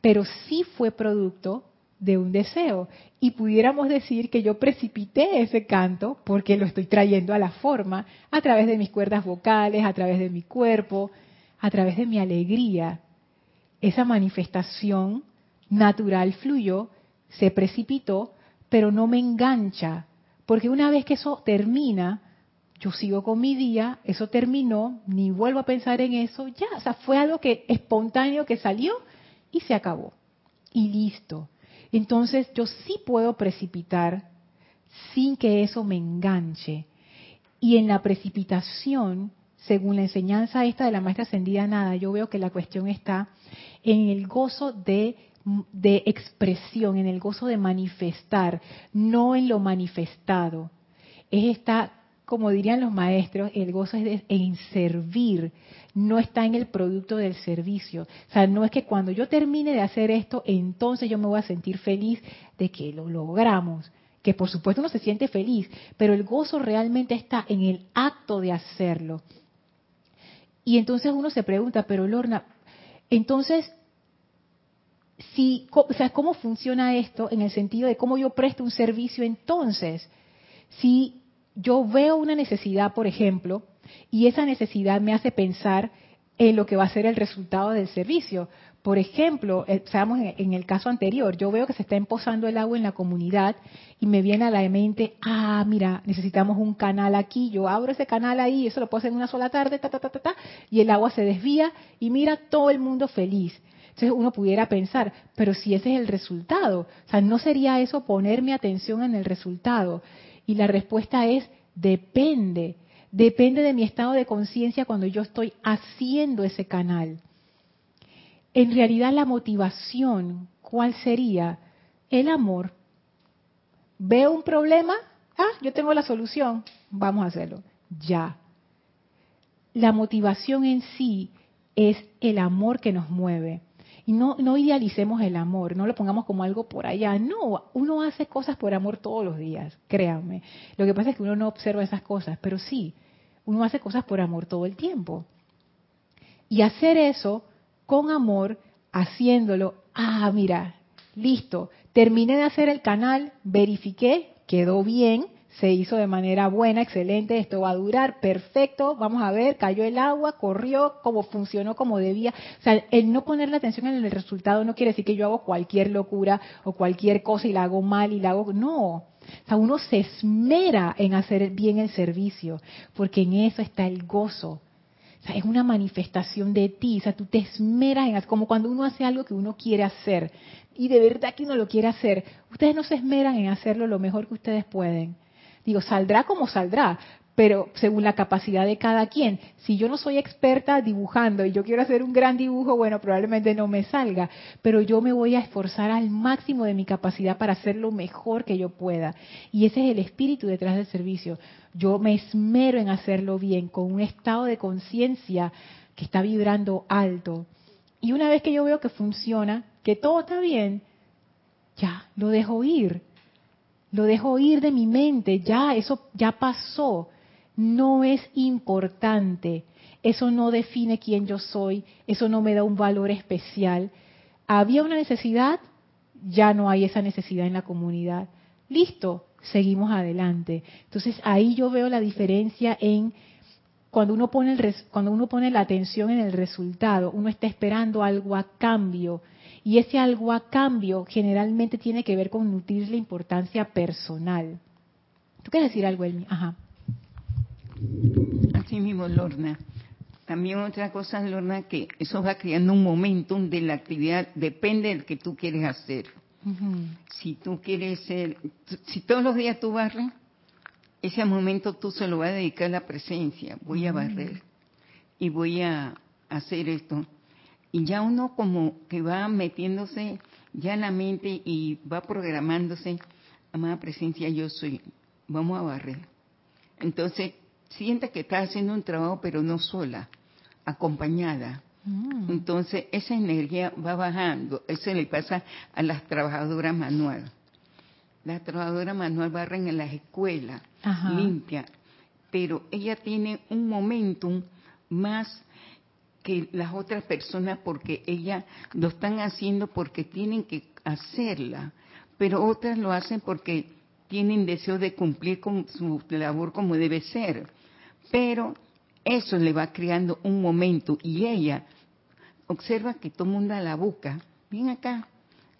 [0.00, 1.64] Pero sí fue producto
[1.98, 2.88] de un deseo.
[3.20, 8.06] Y pudiéramos decir que yo precipité ese canto porque lo estoy trayendo a la forma
[8.30, 11.10] a través de mis cuerdas vocales, a través de mi cuerpo,
[11.60, 13.00] a través de mi alegría,
[13.80, 15.24] esa manifestación
[15.68, 16.90] natural fluyó,
[17.28, 18.34] se precipitó,
[18.68, 20.06] pero no me engancha,
[20.44, 22.22] porque una vez que eso termina,
[22.80, 26.80] yo sigo con mi día, eso terminó, ni vuelvo a pensar en eso, ya, o
[26.80, 28.94] sea, fue algo que espontáneo que salió
[29.50, 30.12] y se acabó.
[30.72, 31.48] Y listo.
[31.96, 34.30] Entonces yo sí puedo precipitar
[35.14, 36.86] sin que eso me enganche.
[37.60, 39.32] Y en la precipitación
[39.66, 43.28] según la enseñanza esta de la maestra ascendida nada, yo veo que la cuestión está
[43.82, 45.16] en el gozo de,
[46.06, 48.60] expresión, en el gozo de manifestar,
[48.92, 50.70] no en lo manifestado.
[51.30, 51.92] Es esta,
[52.24, 55.52] como dirían los maestros, el gozo es en servir,
[55.96, 58.02] no está en el producto del servicio.
[58.02, 61.38] O sea, no es que cuando yo termine de hacer esto, entonces yo me voy
[61.38, 62.22] a sentir feliz
[62.58, 63.90] de que lo logramos
[64.22, 68.40] que por supuesto uno se siente feliz, pero el gozo realmente está en el acto
[68.40, 69.22] de hacerlo.
[70.64, 72.44] Y entonces uno se pregunta, pero Lorna,
[73.08, 73.72] entonces,
[75.32, 75.68] si,
[76.12, 80.10] ¿cómo funciona esto en el sentido de cómo yo presto un servicio entonces?
[80.80, 81.20] Si
[81.54, 83.62] yo veo una necesidad, por ejemplo,
[84.10, 85.90] y esa necesidad me hace pensar
[86.38, 88.48] en lo que va a ser el resultado del servicio.
[88.82, 92.56] Por ejemplo, eh, sabemos en el caso anterior, yo veo que se está empozando el
[92.56, 93.56] agua en la comunidad
[93.98, 98.06] y me viene a la mente, ah, mira, necesitamos un canal aquí, yo abro ese
[98.06, 100.36] canal ahí, eso lo puedo hacer en una sola tarde, ta, ta, ta, ta, ta,
[100.70, 103.60] y el agua se desvía y mira todo el mundo feliz.
[103.88, 108.04] Entonces uno pudiera pensar, pero si ese es el resultado, o sea, ¿no sería eso
[108.04, 110.02] ponerme atención en el resultado?
[110.46, 112.76] Y la respuesta es, depende,
[113.16, 117.20] depende de mi estado de conciencia cuando yo estoy haciendo ese canal
[118.56, 121.58] en realidad la motivación, ¿cuál sería?
[122.08, 122.72] El amor.
[123.98, 124.94] Veo un problema,
[125.36, 127.62] ah, yo tengo la solución, vamos a hacerlo,
[128.00, 128.38] ya.
[129.74, 131.28] La motivación en sí
[131.74, 133.60] es el amor que nos mueve.
[134.06, 137.18] Y no, no idealicemos el amor, no lo pongamos como algo por allá.
[137.18, 140.42] No, uno hace cosas por amor todos los días, créanme.
[140.78, 142.94] Lo que pasa es que uno no observa esas cosas, pero sí,
[143.46, 145.24] uno hace cosas por amor todo el tiempo.
[146.48, 147.44] Y hacer eso
[147.86, 148.58] con amor,
[148.92, 150.76] haciéndolo, ah, mira,
[151.14, 155.26] listo, terminé de hacer el canal, verifiqué, quedó bien,
[155.60, 159.84] se hizo de manera buena, excelente, esto va a durar, perfecto, vamos a ver, cayó
[159.84, 162.34] el agua, corrió, como funcionó como debía.
[162.60, 165.26] O sea, el no poner la atención en el resultado no quiere decir que yo
[165.26, 168.52] hago cualquier locura o cualquier cosa y la hago mal y la hago...
[168.52, 169.04] No,
[169.44, 172.60] o sea, uno se esmera en hacer bien el servicio,
[172.94, 174.60] porque en eso está el gozo.
[175.22, 178.70] O sea, es una manifestación de ti, o sea, tú te esmeras en como cuando
[178.70, 180.30] uno hace algo que uno quiere hacer
[180.76, 183.98] y de verdad que uno lo quiere hacer, ustedes no se esmeran en hacerlo lo
[183.98, 185.16] mejor que ustedes pueden.
[185.64, 186.98] Digo, saldrá como saldrá,
[187.36, 189.38] pero según la capacidad de cada quien.
[189.58, 193.54] Si yo no soy experta dibujando y yo quiero hacer un gran dibujo, bueno, probablemente
[193.54, 194.30] no me salga,
[194.62, 198.44] pero yo me voy a esforzar al máximo de mi capacidad para hacer lo mejor
[198.44, 199.14] que yo pueda.
[199.52, 201.38] Y ese es el espíritu detrás del servicio.
[201.74, 205.52] Yo me esmero en hacerlo bien, con un estado de conciencia
[205.94, 207.44] que está vibrando alto.
[208.00, 210.80] Y una vez que yo veo que funciona, que todo está bien,
[211.76, 213.02] ya, lo dejo ir
[213.92, 217.08] lo dejo ir de mi mente, ya, eso ya pasó,
[217.56, 219.64] no es importante,
[220.02, 223.90] eso no define quién yo soy, eso no me da un valor especial.
[224.46, 225.58] Había una necesidad,
[226.28, 228.28] ya no hay esa necesidad en la comunidad.
[228.68, 230.62] Listo, seguimos adelante.
[230.84, 233.12] Entonces ahí yo veo la diferencia en
[233.90, 238.02] cuando uno pone el, cuando uno pone la atención en el resultado, uno está esperando
[238.02, 239.22] algo a cambio
[239.64, 244.60] y ese algo a cambio generalmente tiene que ver con nutrir la importancia personal.
[245.42, 246.26] ¿Tú quieres decir algo, Elmi?
[246.28, 246.54] Ajá.
[248.54, 249.58] Así mismo, Lorna.
[250.24, 255.04] También otra cosa, Lorna, que eso va creando un momentum de la actividad, depende del
[255.04, 256.06] que tú quieres hacer.
[257.20, 258.36] Si tú quieres ser,
[258.86, 260.12] si todos los días tú barres,
[261.02, 263.58] ese momento tú se lo vas a dedicar a la presencia.
[263.62, 264.42] Voy a barrer
[265.18, 265.94] y voy a
[266.28, 267.04] hacer esto.
[267.72, 270.18] Y ya uno como que va metiéndose
[270.52, 272.98] ya en la mente y va programándose,
[273.52, 274.80] amada presencia, yo soy,
[275.28, 275.98] vamos a barrer.
[276.78, 277.32] Entonces,
[277.70, 280.08] siente que está haciendo un trabajo, pero no sola,
[280.64, 281.62] acompañada.
[281.84, 282.30] Mm.
[282.30, 284.62] Entonces, esa energía va bajando.
[284.66, 285.42] Eso le pasa
[285.74, 287.30] a las trabajadoras manuales.
[288.24, 290.60] Las trabajadoras manuales barren en las escuelas,
[291.14, 291.64] limpia,
[292.30, 294.42] pero ella tiene un momentum
[294.88, 295.42] más
[296.24, 301.72] que las otras personas porque ellas lo están haciendo porque tienen que hacerla,
[302.18, 303.68] pero otras lo hacen porque
[304.08, 307.48] tienen deseo de cumplir con su labor como debe ser.
[308.10, 308.54] Pero
[309.04, 311.64] eso le va creando un momento y ella
[312.46, 315.08] observa que todo el mundo la busca, ven acá,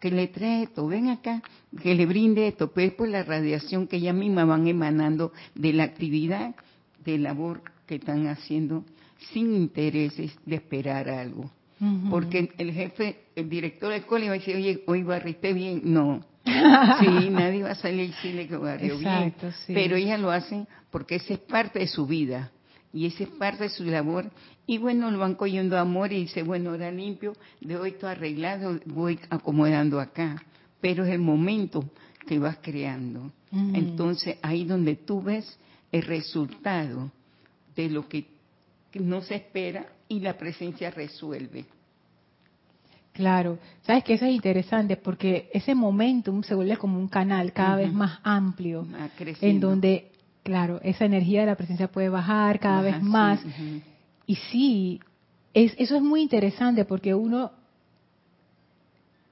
[0.01, 1.43] que le trae esto, ven acá,
[1.83, 5.85] que le brinde esto, pues por la radiación que ella misma van emanando de la
[5.85, 6.55] actividad
[7.05, 8.85] de labor que están haciendo
[9.33, 11.51] sin intereses de esperar algo.
[12.11, 15.83] Porque el jefe, el director del cole va a decir, oye, hoy barriste bien.
[15.85, 16.25] No.
[17.01, 19.35] sí, nadie va a salir y decirle que barrió bien.
[19.67, 22.51] Pero ella lo hace porque esa es parte de su vida.
[22.93, 24.31] Y esa es parte de su labor.
[24.67, 28.79] Y bueno, lo van cogiendo amor y dice, bueno, ahora limpio, de hoy todo arreglado,
[28.87, 30.43] voy acomodando acá.
[30.81, 31.85] Pero es el momento
[32.27, 33.33] que vas creando.
[33.53, 35.59] Entonces, ahí donde tú ves
[35.91, 37.11] el resultado
[37.75, 38.27] de lo que
[38.95, 41.67] no se espera y la presencia resuelve.
[43.17, 47.77] Claro, sabes que eso es interesante porque ese momentum se vuelve como un canal cada
[47.77, 48.87] vez más amplio,
[49.41, 50.11] en donde,
[50.43, 53.41] claro, esa energía de la presencia puede bajar cada vez más.
[54.27, 55.01] Y sí,
[55.55, 57.53] es, eso es muy interesante porque uno,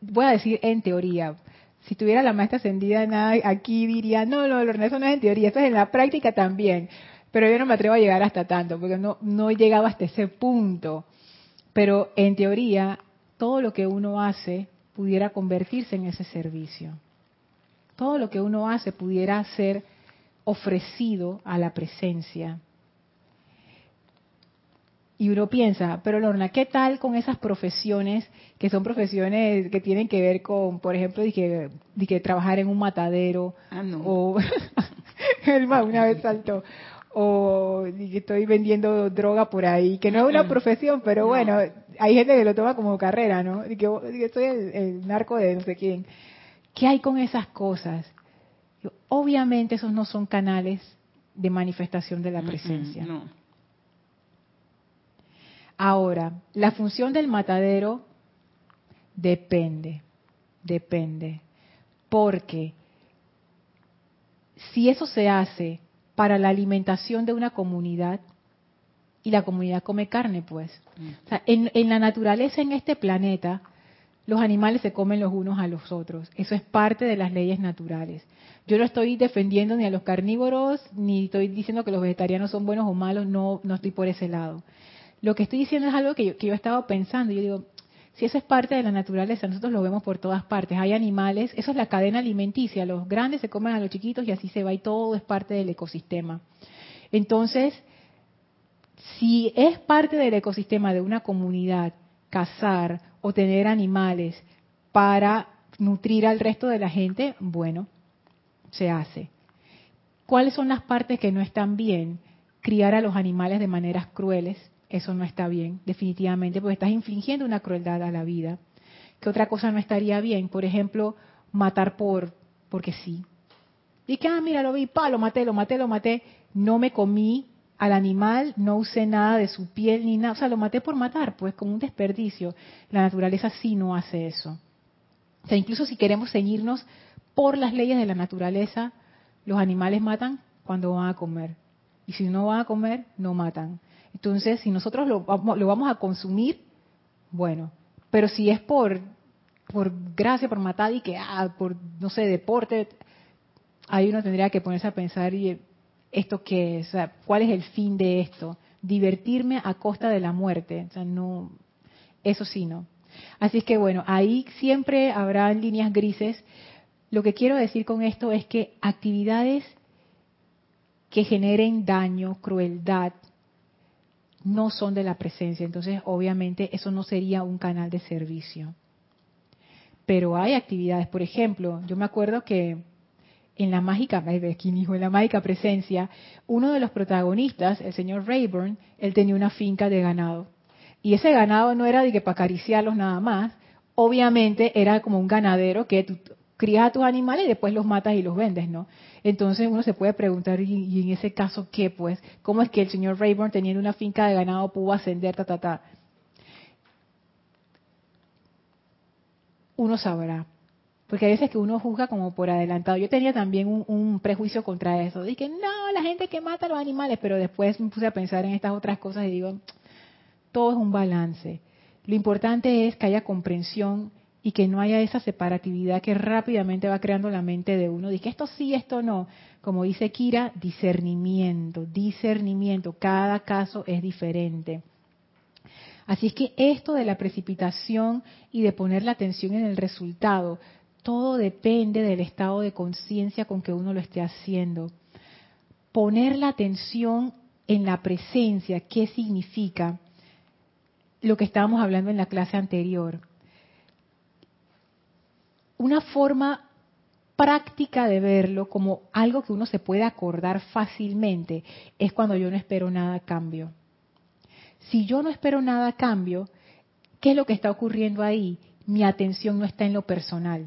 [0.00, 1.34] voy a decir en teoría,
[1.82, 5.50] si tuviera la maestra ascendida nada aquí diría, no, no, eso no es en teoría,
[5.50, 6.88] eso es en la práctica también
[7.30, 10.04] pero yo no me atrevo a llegar hasta tanto, porque no, no he llegado hasta
[10.04, 11.04] ese punto.
[11.72, 13.00] Pero en teoría,
[13.36, 16.92] todo lo que uno hace pudiera convertirse en ese servicio.
[17.96, 19.84] Todo lo que uno hace pudiera ser
[20.44, 22.58] ofrecido a la presencia.
[25.16, 30.08] Y uno piensa, pero Lorna, ¿qué tal con esas profesiones que son profesiones que tienen
[30.08, 33.54] que ver con, por ejemplo, de que, de que trabajar en un matadero?
[33.70, 34.02] Ah, no.
[34.04, 34.36] O,
[35.86, 36.64] una vez saltó
[37.14, 41.58] o que estoy vendiendo droga por ahí, que no es una profesión, pero bueno,
[41.98, 43.64] hay gente que lo toma como carrera, ¿no?
[43.66, 43.86] Y que,
[44.32, 46.04] soy el, narco de no sé quién.
[46.74, 48.04] ¿Qué hay con esas cosas?
[49.08, 50.80] Obviamente esos no son canales
[51.34, 53.04] de manifestación de la presencia.
[53.04, 53.44] no.
[55.76, 58.06] Ahora, la función del matadero
[59.16, 60.02] depende,
[60.62, 61.40] depende,
[62.08, 62.74] porque
[64.72, 65.80] si eso se hace
[66.14, 68.20] para la alimentación de una comunidad
[69.22, 70.70] y la comunidad come carne, pues.
[70.96, 71.66] Mm.
[71.74, 73.62] en, la naturaleza en este planeta
[74.26, 76.30] los animales se comen los unos a los otros.
[76.36, 78.22] Eso es parte de las leyes naturales.
[78.66, 82.64] Yo no estoy defendiendo ni a los carnívoros, ni estoy diciendo que los vegetarianos son
[82.64, 84.62] buenos o malos, no, no estoy por ese lado.
[85.20, 87.32] Lo que estoy diciendo es algo que yo, que yo he estado pensando.
[87.32, 87.64] Yo digo,
[88.14, 90.78] si eso es parte de la naturaleza, nosotros lo vemos por todas partes.
[90.78, 92.86] Hay animales, eso es la cadena alimenticia.
[92.86, 95.54] Los grandes se comen a los chiquitos y así se va y todo es parte
[95.54, 96.40] del ecosistema.
[97.10, 97.74] Entonces,
[99.18, 101.92] si es parte del ecosistema de una comunidad
[102.30, 104.40] cazar o tener animales
[104.92, 105.48] para
[105.78, 107.88] nutrir al resto de la gente, bueno,
[108.70, 109.28] se hace.
[110.26, 112.20] ¿Cuáles son las partes que no están bien?
[112.60, 114.56] Criar a los animales de maneras crueles,
[114.88, 118.58] eso no está bien, definitivamente, porque estás infligiendo una crueldad a la vida.
[119.20, 120.48] ¿Qué otra cosa no estaría bien?
[120.48, 121.16] Por ejemplo,
[121.52, 122.34] matar por,
[122.68, 123.24] porque sí.
[124.06, 126.22] Y que, ah, mira, lo vi, pa, lo maté, lo maté, lo maté.
[126.52, 127.46] No me comí
[127.78, 130.32] al animal, no usé nada de su piel ni nada.
[130.32, 132.54] O sea, lo maté por matar, pues como un desperdicio.
[132.90, 134.58] La naturaleza sí no hace eso.
[135.44, 136.84] O sea, incluso si queremos ceñirnos
[137.34, 138.92] por las leyes de la naturaleza,
[139.46, 141.56] los animales matan cuando van a comer.
[142.06, 143.80] Y si no van a comer, no matan.
[144.14, 146.62] Entonces, si nosotros lo, lo vamos a consumir,
[147.30, 147.70] bueno.
[148.10, 149.00] Pero si es por,
[149.66, 152.88] por gracia, por matar y que, ah, por, no sé, deporte,
[153.88, 155.60] ahí uno tendría que ponerse a pensar y
[156.12, 156.92] esto qué es,
[157.26, 158.56] cuál es el fin de esto.
[158.80, 160.86] Divertirme a costa de la muerte.
[160.90, 161.50] O sea, no,
[162.22, 162.86] eso sí no.
[163.38, 166.42] Así es que bueno, ahí siempre habrá líneas grises
[167.14, 169.64] lo que quiero decir con esto es que actividades
[171.10, 173.12] que generen daño, crueldad,
[174.44, 175.64] no son de la presencia.
[175.64, 178.74] Entonces, obviamente, eso no sería un canal de servicio.
[180.06, 182.76] Pero hay actividades, por ejemplo, yo me acuerdo que
[183.56, 186.10] en la mágica, en la mágica presencia,
[186.46, 190.48] uno de los protagonistas, el señor Rayburn, él tenía una finca de ganado.
[191.02, 193.52] Y ese ganado no era de que para acariciarlos nada más,
[193.94, 196.06] obviamente era como un ganadero que
[196.56, 198.86] crías a tus animales y después los matas y los vendes, ¿no?
[199.22, 201.90] Entonces uno se puede preguntar, ¿y, en ese caso qué?
[201.90, 205.44] Pues, ¿cómo es que el señor Rayburn, teniendo una finca de ganado, pudo ascender, ta,
[205.44, 205.82] ta, ta?
[209.76, 210.46] Uno sabrá.
[211.06, 212.96] Porque hay veces que uno juzga como por adelantado.
[212.96, 215.22] Yo tenía también un, prejuicio contra eso.
[215.22, 218.44] Dije, no, la gente que mata a los animales, pero después me puse a pensar
[218.44, 219.58] en estas otras cosas y digo,
[220.50, 221.60] todo es un balance.
[222.06, 224.10] Lo importante es que haya comprensión
[224.46, 228.10] y que no haya esa separatividad que rápidamente va creando la mente de uno.
[228.10, 229.26] Dice esto sí, esto no.
[229.62, 232.94] Como dice Kira, discernimiento, discernimiento.
[232.98, 234.82] Cada caso es diferente.
[236.06, 240.58] Así es que esto de la precipitación y de poner la atención en el resultado,
[241.02, 244.90] todo depende del estado de conciencia con que uno lo esté haciendo.
[245.90, 247.32] Poner la atención
[247.66, 249.98] en la presencia, ¿qué significa?
[251.22, 253.20] Lo que estábamos hablando en la clase anterior
[255.78, 256.68] una forma
[257.36, 261.64] práctica de verlo como algo que uno se puede acordar fácilmente
[261.98, 263.72] es cuando yo no espero nada a cambio.
[264.90, 266.48] Si yo no espero nada a cambio,
[267.20, 268.58] ¿qué es lo que está ocurriendo ahí?
[268.86, 270.66] Mi atención no está en lo personal.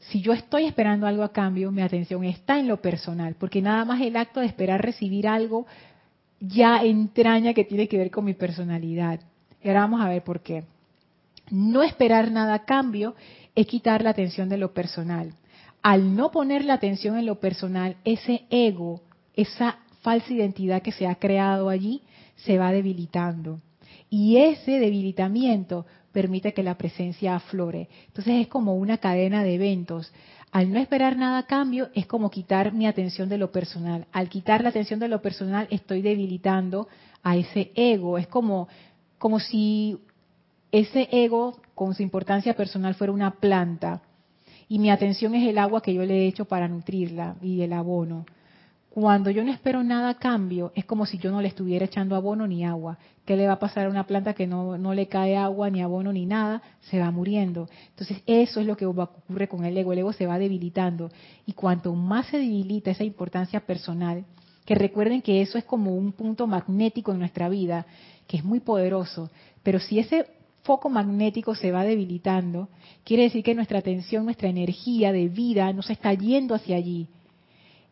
[0.00, 3.84] Si yo estoy esperando algo a cambio, mi atención está en lo personal, porque nada
[3.84, 5.66] más el acto de esperar recibir algo
[6.38, 9.20] ya entraña que tiene que ver con mi personalidad.
[9.64, 10.64] Ahora vamos a ver por qué.
[11.50, 13.14] No esperar nada a cambio
[13.56, 15.32] es quitar la atención de lo personal.
[15.82, 19.02] Al no poner la atención en lo personal, ese ego,
[19.34, 22.02] esa falsa identidad que se ha creado allí,
[22.36, 23.60] se va debilitando.
[24.10, 27.88] Y ese debilitamiento permite que la presencia aflore.
[28.06, 30.12] Entonces es como una cadena de eventos.
[30.52, 34.06] Al no esperar nada a cambio, es como quitar mi atención de lo personal.
[34.12, 36.88] Al quitar la atención de lo personal, estoy debilitando
[37.22, 38.18] a ese ego.
[38.18, 38.68] Es como,
[39.18, 39.98] como si
[40.72, 44.02] ese ego con su importancia personal fuera una planta
[44.68, 47.72] y mi atención es el agua que yo le he hecho para nutrirla y el
[47.72, 48.26] abono.
[48.90, 52.16] Cuando yo no espero nada a cambio, es como si yo no le estuviera echando
[52.16, 52.96] abono ni agua.
[53.26, 55.82] ¿Qué le va a pasar a una planta que no, no le cae agua, ni
[55.82, 56.62] abono, ni nada?
[56.80, 57.68] Se va muriendo.
[57.90, 59.92] Entonces, eso es lo que ocurre con el ego.
[59.92, 61.10] El ego se va debilitando.
[61.44, 64.24] Y cuanto más se debilita esa importancia personal,
[64.64, 67.84] que recuerden que eso es como un punto magnético en nuestra vida,
[68.26, 69.30] que es muy poderoso.
[69.62, 70.26] Pero si ese
[70.66, 72.68] foco magnético se va debilitando,
[73.04, 77.08] quiere decir que nuestra atención, nuestra energía de vida no se está yendo hacia allí.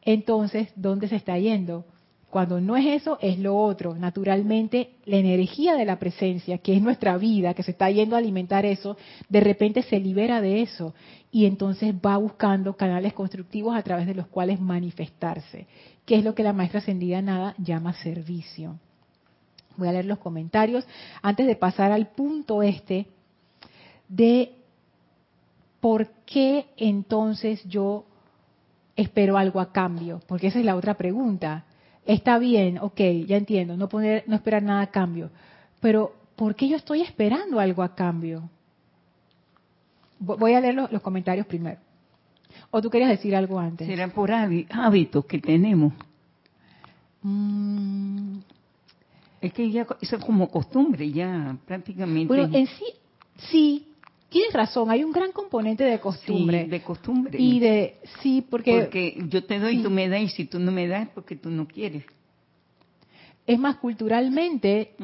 [0.02, 1.86] Entonces, ¿dónde se está yendo?
[2.28, 3.94] Cuando no es eso, es lo otro.
[3.94, 8.18] Naturalmente, la energía de la presencia, que es nuestra vida, que se está yendo a
[8.18, 8.96] alimentar eso,
[9.28, 10.94] de repente se libera de eso
[11.30, 15.68] y entonces va buscando canales constructivos a través de los cuales manifestarse,
[16.04, 18.80] que es lo que la maestra ascendida nada llama servicio.
[19.76, 20.86] Voy a leer los comentarios.
[21.22, 23.06] Antes de pasar al punto este
[24.08, 24.52] de
[25.80, 28.04] por qué entonces yo
[28.96, 31.64] espero algo a cambio, porque esa es la otra pregunta.
[32.06, 35.30] Está bien, ok, ya entiendo, no, poner, no esperar nada a cambio,
[35.80, 38.48] pero ¿por qué yo estoy esperando algo a cambio?
[40.18, 41.78] Voy a leer los, comentarios primero.
[42.70, 43.86] ¿O tú querías decir algo antes?
[43.86, 45.92] Será por hábitos que tenemos.
[47.22, 48.38] Mm.
[49.44, 52.26] Es que ya eso es como costumbre, ya prácticamente.
[52.26, 52.84] Bueno, en sí,
[53.50, 53.86] sí,
[54.30, 56.66] tienes razón, hay un gran componente de costumbre.
[56.66, 57.38] de costumbre.
[57.38, 58.80] Y de, sí, porque...
[58.80, 61.36] Porque yo te doy, y tú me das, y si tú no me das, porque
[61.36, 62.04] tú no quieres.
[63.46, 64.94] Es más, culturalmente,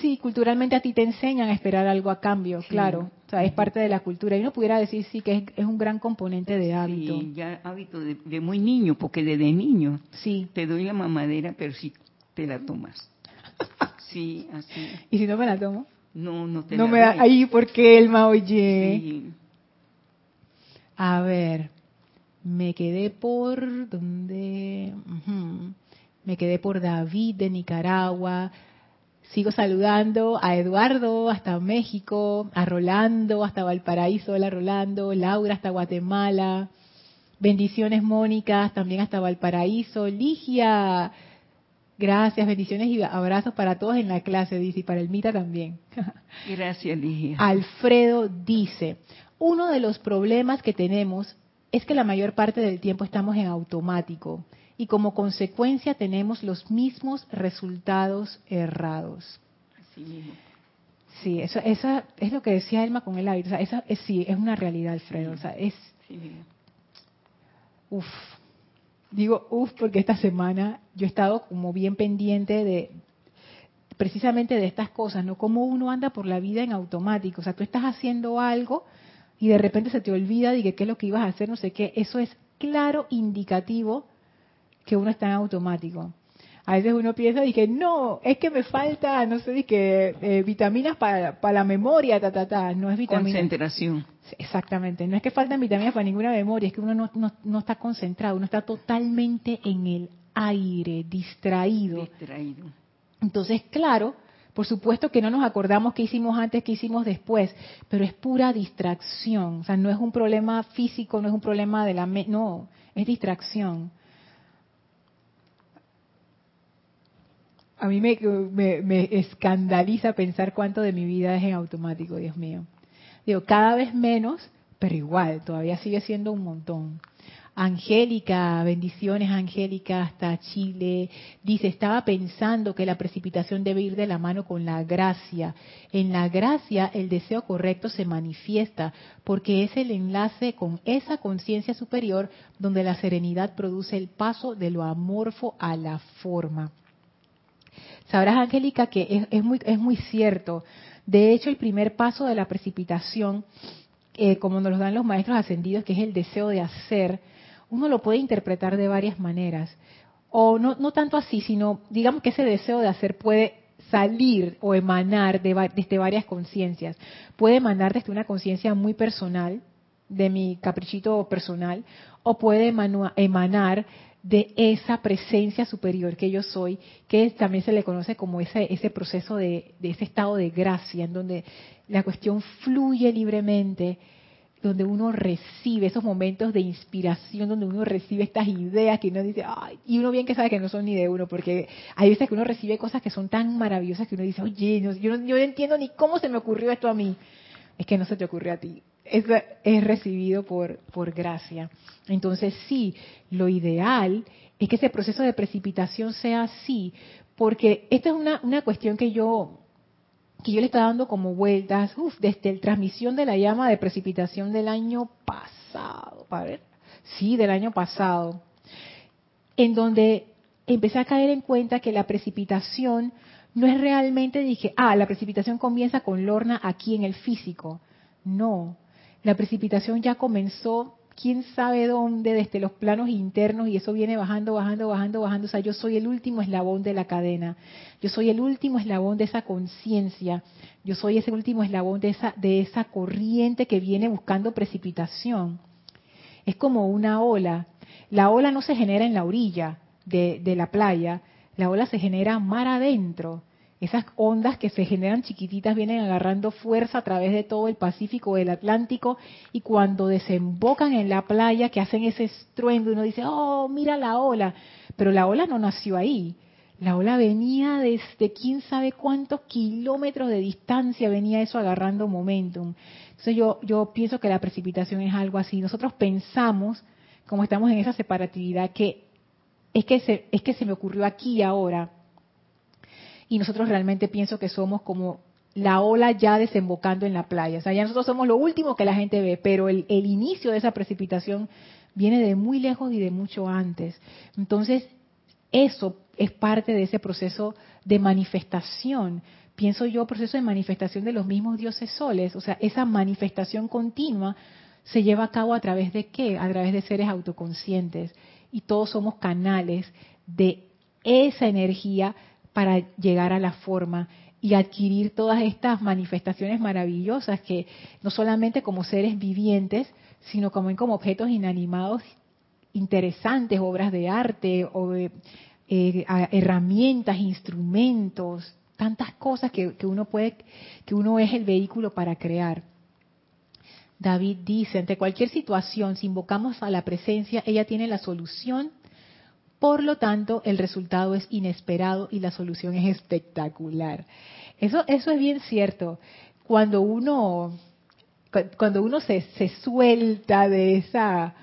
[0.00, 3.10] sí, culturalmente a ti te enseñan a esperar algo a cambio, claro.
[3.26, 4.36] O sea, es parte de la cultura.
[4.36, 7.20] Y uno pudiera decir, sí, que es, un gran componente de hábito.
[7.20, 10.48] Sí, ya hábito de, de, muy niño, porque desde niño sí.
[10.54, 11.92] te doy la mamadera, pero si
[12.34, 13.08] te la tomas.
[14.10, 14.88] Sí, así.
[15.10, 15.86] ¿Y si no me la tomo?
[16.14, 19.22] No, no te no me da ahí porque me oye.
[20.96, 21.70] A ver,
[22.42, 24.94] me quedé por dónde,
[26.24, 28.50] me quedé por David de Nicaragua.
[29.30, 36.70] Sigo saludando a Eduardo hasta México, a Rolando hasta Valparaíso, hola Rolando, Laura hasta Guatemala.
[37.38, 41.12] Bendiciones Mónica, también hasta Valparaíso, Ligia,
[41.98, 45.80] Gracias, bendiciones y abrazos para todos en la clase, dice, y para el Mita también.
[46.48, 47.36] Gracias, Ligia.
[47.38, 48.98] Alfredo dice,
[49.38, 51.36] uno de los problemas que tenemos
[51.72, 54.44] es que la mayor parte del tiempo estamos en automático
[54.76, 59.40] y como consecuencia tenemos los mismos resultados errados.
[59.80, 60.32] Así mismo.
[61.22, 63.48] Sí, eso, esa es lo que decía Elma con el hábito.
[63.48, 65.32] O sea, esa es, sí, es una realidad, Alfredo.
[65.32, 65.74] O sea, es.
[66.06, 66.16] Sí,
[67.90, 68.06] uf,
[69.10, 72.90] Digo, uff, porque esta semana yo he estado como bien pendiente de
[73.96, 75.36] precisamente de estas cosas, ¿no?
[75.36, 77.40] Cómo uno anda por la vida en automático.
[77.40, 78.84] O sea, tú estás haciendo algo
[79.40, 81.48] y de repente se te olvida de que qué es lo que ibas a hacer,
[81.48, 81.92] no sé qué.
[81.96, 84.06] Eso es claro indicativo
[84.84, 86.12] que uno está en automático.
[86.64, 90.42] A veces uno piensa y que no, es que me falta, no sé, que eh,
[90.42, 92.74] vitaminas para, para la memoria, ta, ta, ta.
[92.74, 93.38] No es vitamina.
[93.38, 94.04] Concentración.
[94.38, 97.58] Exactamente, no es que faltan vitaminas para ninguna memoria, es que uno no, no, no,
[97.58, 102.02] está concentrado, uno está totalmente en el aire, distraído.
[102.02, 102.66] Distraído.
[103.20, 104.14] Entonces, claro,
[104.54, 107.54] por supuesto que no nos acordamos qué hicimos antes, qué hicimos después,
[107.88, 111.86] pero es pura distracción, o sea, no es un problema físico, no es un problema
[111.86, 112.06] de la...
[112.06, 113.90] no, es distracción.
[117.78, 118.18] A mí me,
[118.50, 122.64] me, me escandaliza pensar cuánto de mi vida es en automático, Dios mío.
[123.28, 124.40] Digo, cada vez menos,
[124.78, 126.98] pero igual, todavía sigue siendo un montón.
[127.54, 131.10] Angélica, bendiciones Angélica hasta Chile,
[131.42, 135.54] dice, estaba pensando que la precipitación debe ir de la mano con la gracia.
[135.92, 141.74] En la gracia el deseo correcto se manifiesta porque es el enlace con esa conciencia
[141.74, 146.72] superior donde la serenidad produce el paso de lo amorfo a la forma.
[148.10, 150.64] Sabrás, Angélica, que es, muy, es muy cierto.
[151.08, 153.42] De hecho, el primer paso de la precipitación,
[154.14, 157.18] eh, como nos lo dan los maestros ascendidos, que es el deseo de hacer,
[157.70, 159.74] uno lo puede interpretar de varias maneras.
[160.28, 163.54] O no, no tanto así, sino digamos que ese deseo de hacer puede
[163.90, 166.94] salir o emanar de, desde varias conciencias.
[167.36, 169.62] Puede emanar desde una conciencia muy personal,
[170.10, 171.84] de mi caprichito personal,
[172.22, 172.68] o puede
[173.16, 173.86] emanar
[174.22, 178.90] de esa presencia superior que yo soy, que también se le conoce como ese, ese
[178.90, 181.44] proceso de, ese estado de gracia, en donde
[181.88, 183.98] la cuestión fluye libremente,
[184.60, 189.44] donde uno recibe esos momentos de inspiración, donde uno recibe estas ideas que uno dice,
[189.46, 192.28] ay, y uno bien que sabe que no son ni de uno, porque hay veces
[192.28, 195.36] que uno recibe cosas que son tan maravillosas que uno dice, oye, yo, no, yo
[195.36, 197.16] no entiendo ni cómo se me ocurrió esto a mí.
[197.78, 199.24] Es que no se te ocurrió a ti es,
[199.64, 201.70] es recibido por, por gracia.
[202.08, 202.94] Entonces sí,
[203.30, 204.24] lo ideal
[204.58, 206.92] es que ese proceso de precipitación sea así,
[207.36, 209.58] porque esta es una, una cuestión que yo
[210.42, 214.52] que yo le estaba dando como vueltas, desde la transmisión de la llama de precipitación
[214.52, 216.60] del año pasado, para ver,
[217.18, 218.40] sí, del año pasado,
[219.56, 220.26] en donde
[220.66, 223.12] empecé a caer en cuenta que la precipitación
[223.54, 227.80] no es realmente, dije, ah, la precipitación comienza con Lorna aquí en el físico.
[228.24, 228.76] No,
[229.28, 234.54] la precipitación ya comenzó, quién sabe dónde, desde los planos internos y eso viene bajando,
[234.54, 235.44] bajando, bajando, bajando.
[235.44, 237.58] O sea, yo soy el último eslabón de la cadena.
[238.00, 240.42] Yo soy el último eslabón de esa conciencia.
[240.82, 245.60] Yo soy ese último eslabón de esa, de esa corriente que viene buscando precipitación.
[246.46, 247.66] Es como una ola.
[248.08, 249.76] La ola no se genera en la orilla
[250.06, 251.20] de, de la playa,
[251.58, 253.42] la ola se genera mar adentro.
[253.80, 258.36] Esas ondas que se generan chiquititas vienen agarrando fuerza a través de todo el Pacífico,
[258.36, 259.18] el Atlántico,
[259.52, 264.18] y cuando desembocan en la playa, que hacen ese estruendo, uno dice, oh, mira la
[264.18, 264.54] ola.
[264.96, 266.34] Pero la ola no nació ahí.
[266.80, 272.74] La ola venía desde quién sabe cuántos kilómetros de distancia, venía eso agarrando momentum.
[273.10, 275.60] Entonces yo, yo pienso que la precipitación es algo así.
[275.60, 276.82] Nosotros pensamos,
[277.26, 279.04] como estamos en esa separatividad, que
[279.72, 281.90] es que se, es que se me ocurrió aquí ahora
[283.28, 285.20] y nosotros realmente pienso que somos como
[285.54, 287.58] la ola ya desembocando en la playa.
[287.58, 290.58] O sea, ya nosotros somos lo último que la gente ve, pero el, inicio de
[290.58, 291.48] esa precipitación
[291.94, 294.00] viene de muy lejos y de mucho antes.
[294.36, 294.88] Entonces,
[295.50, 297.54] eso es parte de ese proceso
[297.84, 299.22] de manifestación.
[299.56, 302.36] Pienso yo, proceso de manifestación de los mismos dioses soles.
[302.36, 304.36] O sea, esa manifestación continua
[304.84, 306.38] se lleva a cabo a través de qué?
[306.38, 308.14] A través de seres autoconscientes.
[308.52, 309.92] Y todos somos canales
[310.26, 310.68] de
[311.02, 312.14] esa energía
[312.58, 314.08] para llegar a la forma
[314.40, 317.68] y adquirir todas estas manifestaciones maravillosas que
[318.02, 319.86] no solamente como seres vivientes,
[320.22, 322.02] sino como, como objetos inanimados
[322.72, 325.12] interesantes, obras de arte, o eh,
[325.68, 330.38] herramientas, instrumentos, tantas cosas que, uno puede,
[330.84, 332.64] que uno es el vehículo para crear.
[334.00, 338.72] David dice, ante cualquier situación, si invocamos a la presencia, ella tiene la solución
[339.58, 344.04] por lo tanto, el resultado es inesperado y la solución es espectacular.
[344.60, 345.98] Eso, eso es bien cierto.
[346.44, 347.58] Cuando uno,
[348.56, 351.34] cuando uno se, se suelta de esa,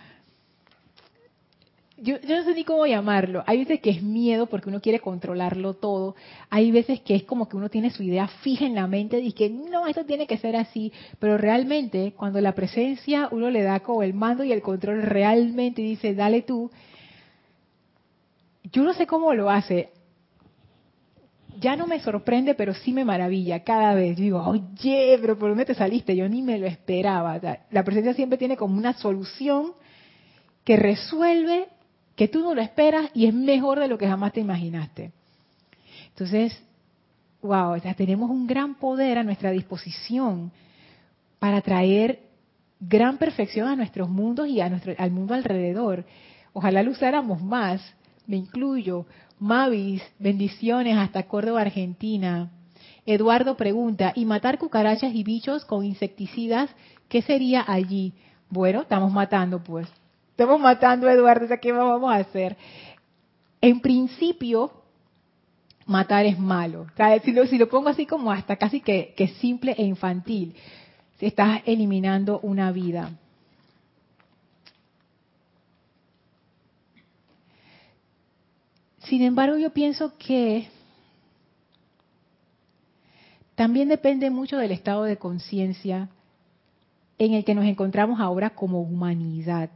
[1.97, 3.43] yo, yo, no sé ni cómo llamarlo.
[3.47, 6.15] Hay veces que es miedo porque uno quiere controlarlo todo.
[6.49, 9.31] Hay veces que es como que uno tiene su idea fija en la mente y
[9.33, 10.91] que no, esto tiene que ser así.
[11.19, 15.81] Pero realmente, cuando la presencia uno le da como el mando y el control realmente
[15.81, 16.69] dice, dale tú,
[18.71, 19.89] yo no sé cómo lo hace.
[21.59, 24.17] Ya no me sorprende, pero sí me maravilla cada vez.
[24.17, 26.15] Yo digo, oye, pero ¿por dónde te saliste?
[26.15, 27.39] Yo ni me lo esperaba.
[27.71, 29.73] la presencia siempre tiene como una solución
[30.63, 31.67] que resuelve,
[32.15, 35.11] que tú no lo esperas y es mejor de lo que jamás te imaginaste.
[36.09, 36.61] Entonces,
[37.41, 40.51] wow, tenemos un gran poder a nuestra disposición
[41.39, 42.19] para traer
[42.79, 46.05] gran perfección a nuestros mundos y a nuestro, al mundo alrededor.
[46.53, 47.81] Ojalá lo usáramos más
[48.27, 49.05] me incluyo.
[49.39, 52.51] Mavis, bendiciones hasta Córdoba, Argentina.
[53.05, 56.69] Eduardo pregunta, ¿y matar cucarachas y bichos con insecticidas?
[57.07, 58.13] ¿Qué sería allí?
[58.49, 59.87] Bueno, estamos matando pues.
[60.31, 62.57] Estamos matando, Eduardo, ¿qué vamos a hacer?
[63.61, 64.71] En principio,
[65.85, 66.87] matar es malo.
[67.23, 70.55] Si lo, si lo pongo así como hasta casi que, que simple e infantil,
[71.19, 73.11] estás eliminando una vida.
[79.07, 80.67] Sin embargo, yo pienso que
[83.55, 86.09] también depende mucho del estado de conciencia
[87.17, 89.69] en el que nos encontramos ahora como humanidad.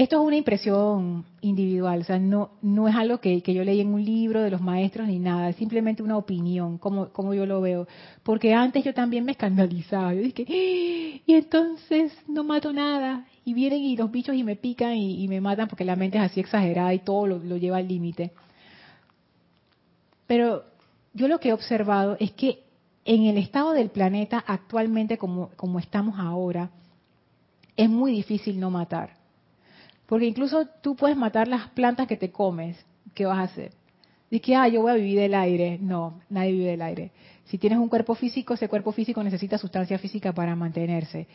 [0.00, 3.92] Esto es una impresión individual, o sea, no, no es algo que, yo leí en
[3.92, 7.86] un libro de los maestros ni nada, es simplemente una opinión, como, yo lo veo.
[8.22, 11.22] Porque antes yo también me escandalizaba, yo dije, ¡Ah!
[11.26, 15.42] y entonces no mato nada, y vienen y los bichos y me pican y, me
[15.42, 18.32] matan porque la mente es así exagerada y todo lo, lleva al límite.
[20.26, 20.64] Pero
[21.12, 22.60] yo lo que he observado es que
[23.04, 26.70] en el estado del planeta actualmente como, como estamos ahora,
[27.76, 29.19] es muy difícil no matar.
[30.10, 32.76] Porque incluso tú puedes matar las plantas que te comes.
[33.14, 33.70] ¿Qué vas a hacer?
[34.28, 35.78] Dices que, ah, yo voy a vivir del aire.
[35.80, 37.12] No, nadie vive del aire.
[37.44, 41.28] Si tienes un cuerpo físico, ese cuerpo físico necesita sustancia física para mantenerse.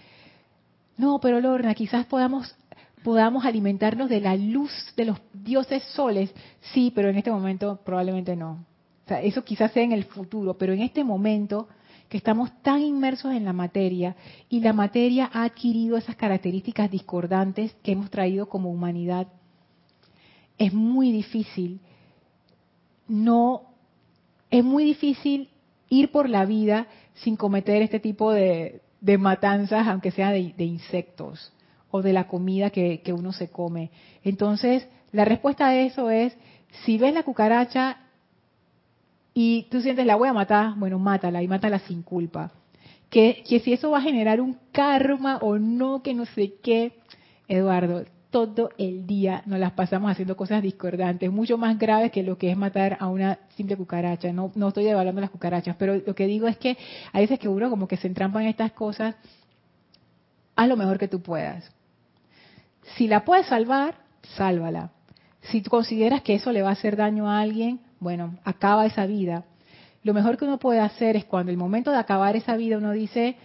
[0.97, 2.53] No, pero Lorna, quizás podamos
[3.01, 6.33] podamos alimentarnos de la luz de los dioses soles.
[6.73, 8.65] Sí, pero en este momento probablemente no.
[9.05, 11.69] O sea, eso quizás sea en el futuro, pero en este momento
[12.09, 14.15] que estamos tan inmersos en la materia
[14.49, 19.27] y la materia ha adquirido esas características discordantes que hemos traído como humanidad,
[20.57, 21.79] es muy difícil
[23.07, 23.63] no
[24.49, 25.49] es muy difícil
[25.89, 28.81] ir por la vida sin cometer este tipo de,
[29.19, 31.51] matanzas, aunque sea de, insectos
[31.91, 33.91] o de la comida que, uno se come.
[34.23, 36.35] Entonces, la respuesta a eso es,
[36.83, 37.97] si ves la cucaracha
[39.37, 42.51] y tú sientes la voy a matar, bueno, mátala y mátala sin culpa.
[43.09, 46.93] Que, que si eso va a generar un karma o no, que no sé qué,
[47.49, 52.37] Eduardo, todo el día nos las pasamos haciendo cosas discordantes, mucho más graves que lo
[52.37, 54.31] que es matar a una simple cucaracha.
[54.31, 56.77] No, no estoy devaluando las cucarachas, pero lo que digo es que
[57.11, 59.15] a veces que uno como que se entrampa en estas cosas,
[60.55, 61.69] haz lo mejor que tú puedas.
[62.95, 63.95] Si la puedes salvar,
[64.37, 64.91] sálvala.
[65.41, 69.05] Si tú consideras que eso le va a hacer daño a alguien, bueno, acaba esa
[69.05, 69.45] vida.
[70.03, 72.91] Lo mejor que uno puede hacer es cuando el momento de acabar esa vida uno
[72.91, 73.37] dice,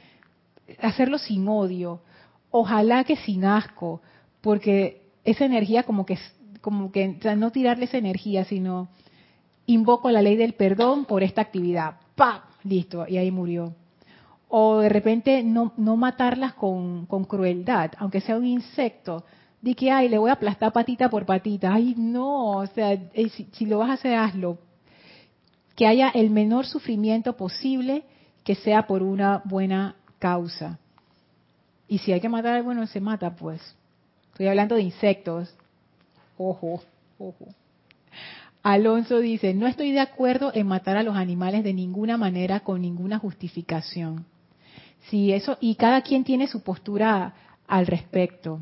[0.80, 2.02] hacerlo sin odio,
[2.50, 4.02] ojalá que sin asco,
[4.40, 6.18] porque esa energía como que,
[6.60, 8.88] como que, no tirarle esa energía, sino
[9.66, 12.40] invoco la ley del perdón por esta actividad, ¡pam!
[12.64, 13.74] Listo, y ahí murió.
[14.48, 19.24] O de repente no, no matarlas con, con crueldad, aunque sea un insecto,
[19.62, 21.74] de que, ay, le voy a aplastar patita por patita.
[21.74, 24.58] Ay, no, o sea, eh, si, si, lo vas a hacer, hazlo.
[25.76, 28.04] Que haya el menor sufrimiento posible,
[28.44, 30.78] que sea por una buena causa.
[31.88, 33.60] Y si hay que matar, bueno, se mata, pues.
[34.32, 35.54] Estoy hablando de insectos.
[36.38, 36.80] Ojo,
[37.18, 37.46] ojo.
[38.62, 42.82] Alonso dice, no estoy de acuerdo en matar a los animales de ninguna manera, con
[42.82, 44.26] ninguna justificación.
[45.08, 47.34] Sí, eso, y cada quien tiene su postura
[47.66, 48.60] al respecto.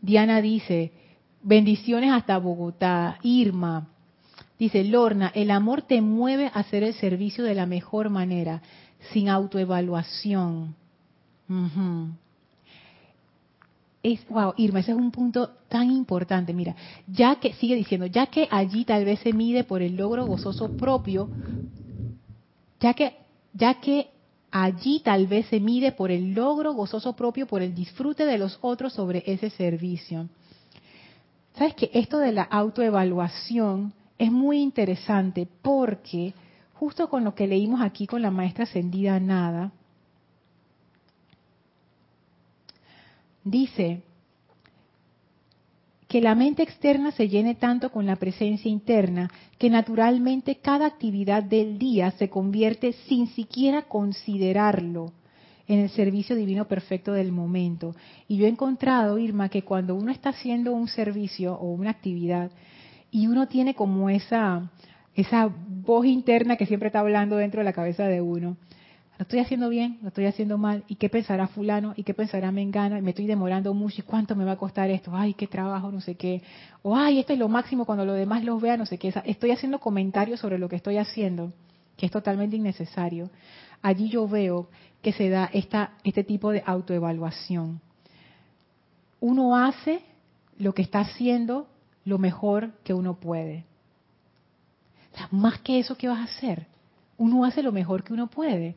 [0.00, 0.92] Diana dice,
[1.42, 3.18] bendiciones hasta Bogotá.
[3.22, 3.88] Irma
[4.58, 8.62] dice, Lorna, el amor te mueve a hacer el servicio de la mejor manera,
[9.12, 10.74] sin autoevaluación.
[14.28, 16.52] Wow, Irma, ese es un punto tan importante.
[16.52, 16.74] Mira,
[17.06, 20.76] ya que, sigue diciendo, ya que allí tal vez se mide por el logro gozoso
[20.76, 21.28] propio,
[22.80, 23.16] ya que,
[23.52, 24.08] ya que
[24.50, 28.58] allí tal vez se mide por el logro gozoso propio, por el disfrute de los
[28.60, 30.28] otros sobre ese servicio.
[31.56, 36.34] Sabes que esto de la autoevaluación es muy interesante porque
[36.74, 39.72] justo con lo que leímos aquí con la maestra ascendida Nada,
[43.42, 44.02] dice
[46.08, 51.42] que la mente externa se llene tanto con la presencia interna que naturalmente cada actividad
[51.42, 55.12] del día se convierte sin siquiera considerarlo
[55.66, 57.94] en el servicio divino perfecto del momento.
[58.26, 62.50] Y yo he encontrado, Irma, que cuando uno está haciendo un servicio o una actividad
[63.10, 64.70] y uno tiene como esa,
[65.14, 68.56] esa voz interna que siempre está hablando dentro de la cabeza de uno,
[69.18, 72.52] lo estoy haciendo bien, lo estoy haciendo mal, y qué pensará fulano, y qué pensará
[72.52, 75.48] mengana, y me estoy demorando mucho, y cuánto me va a costar esto, ay, qué
[75.48, 76.40] trabajo, no sé qué,
[76.82, 79.50] o ay, esto es lo máximo cuando los demás los vean, no sé qué, estoy
[79.50, 81.52] haciendo comentarios sobre lo que estoy haciendo,
[81.96, 83.28] que es totalmente innecesario.
[83.82, 84.68] Allí yo veo
[85.02, 87.80] que se da esta, este tipo de autoevaluación.
[89.18, 90.00] Uno hace
[90.58, 91.66] lo que está haciendo
[92.04, 93.64] lo mejor que uno puede.
[95.12, 96.66] O sea, más que eso, ¿qué vas a hacer?
[97.16, 98.76] Uno hace lo mejor que uno puede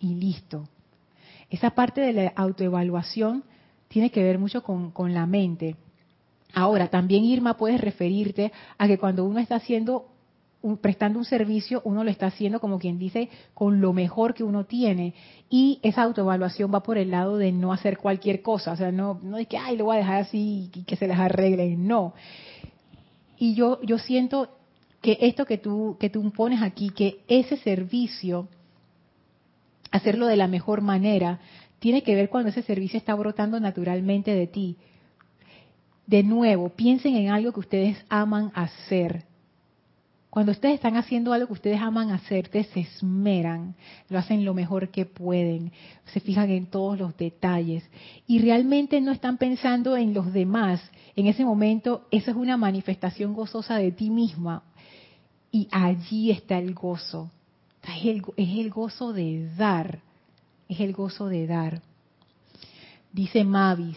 [0.00, 0.68] y listo.
[1.50, 3.44] Esa parte de la autoevaluación
[3.88, 5.76] tiene que ver mucho con, la mente.
[6.54, 10.06] Ahora, también Irma puedes referirte a que cuando uno está haciendo
[10.80, 14.64] prestando un servicio, uno lo está haciendo como quien dice con lo mejor que uno
[14.64, 15.14] tiene
[15.48, 19.20] y esa autoevaluación va por el lado de no hacer cualquier cosa, o sea, no
[19.22, 22.12] no es que ay, lo voy a dejar así y que se les arregle, no.
[23.38, 24.48] Y yo yo siento
[25.00, 28.48] que esto que tú que tú pones aquí, que ese servicio
[29.90, 31.40] hacerlo de la mejor manera,
[31.78, 34.76] tiene que ver cuando ese servicio está brotando naturalmente de ti.
[36.06, 39.24] De nuevo, piensen en algo que ustedes aman hacer.
[40.30, 43.74] Cuando ustedes están haciendo algo que ustedes aman hacer, ustedes se esmeran,
[44.08, 45.72] lo hacen lo mejor que pueden,
[46.12, 47.82] se fijan en todos los detalles
[48.26, 50.82] y realmente no están pensando en los demás.
[51.16, 54.62] En ese momento, esa es una manifestación gozosa de ti misma
[55.50, 57.30] y allí está el gozo.
[57.96, 60.00] Es el, gozo de dar,
[60.68, 61.80] es el gozo de dar.
[63.12, 63.96] Dice Mavis,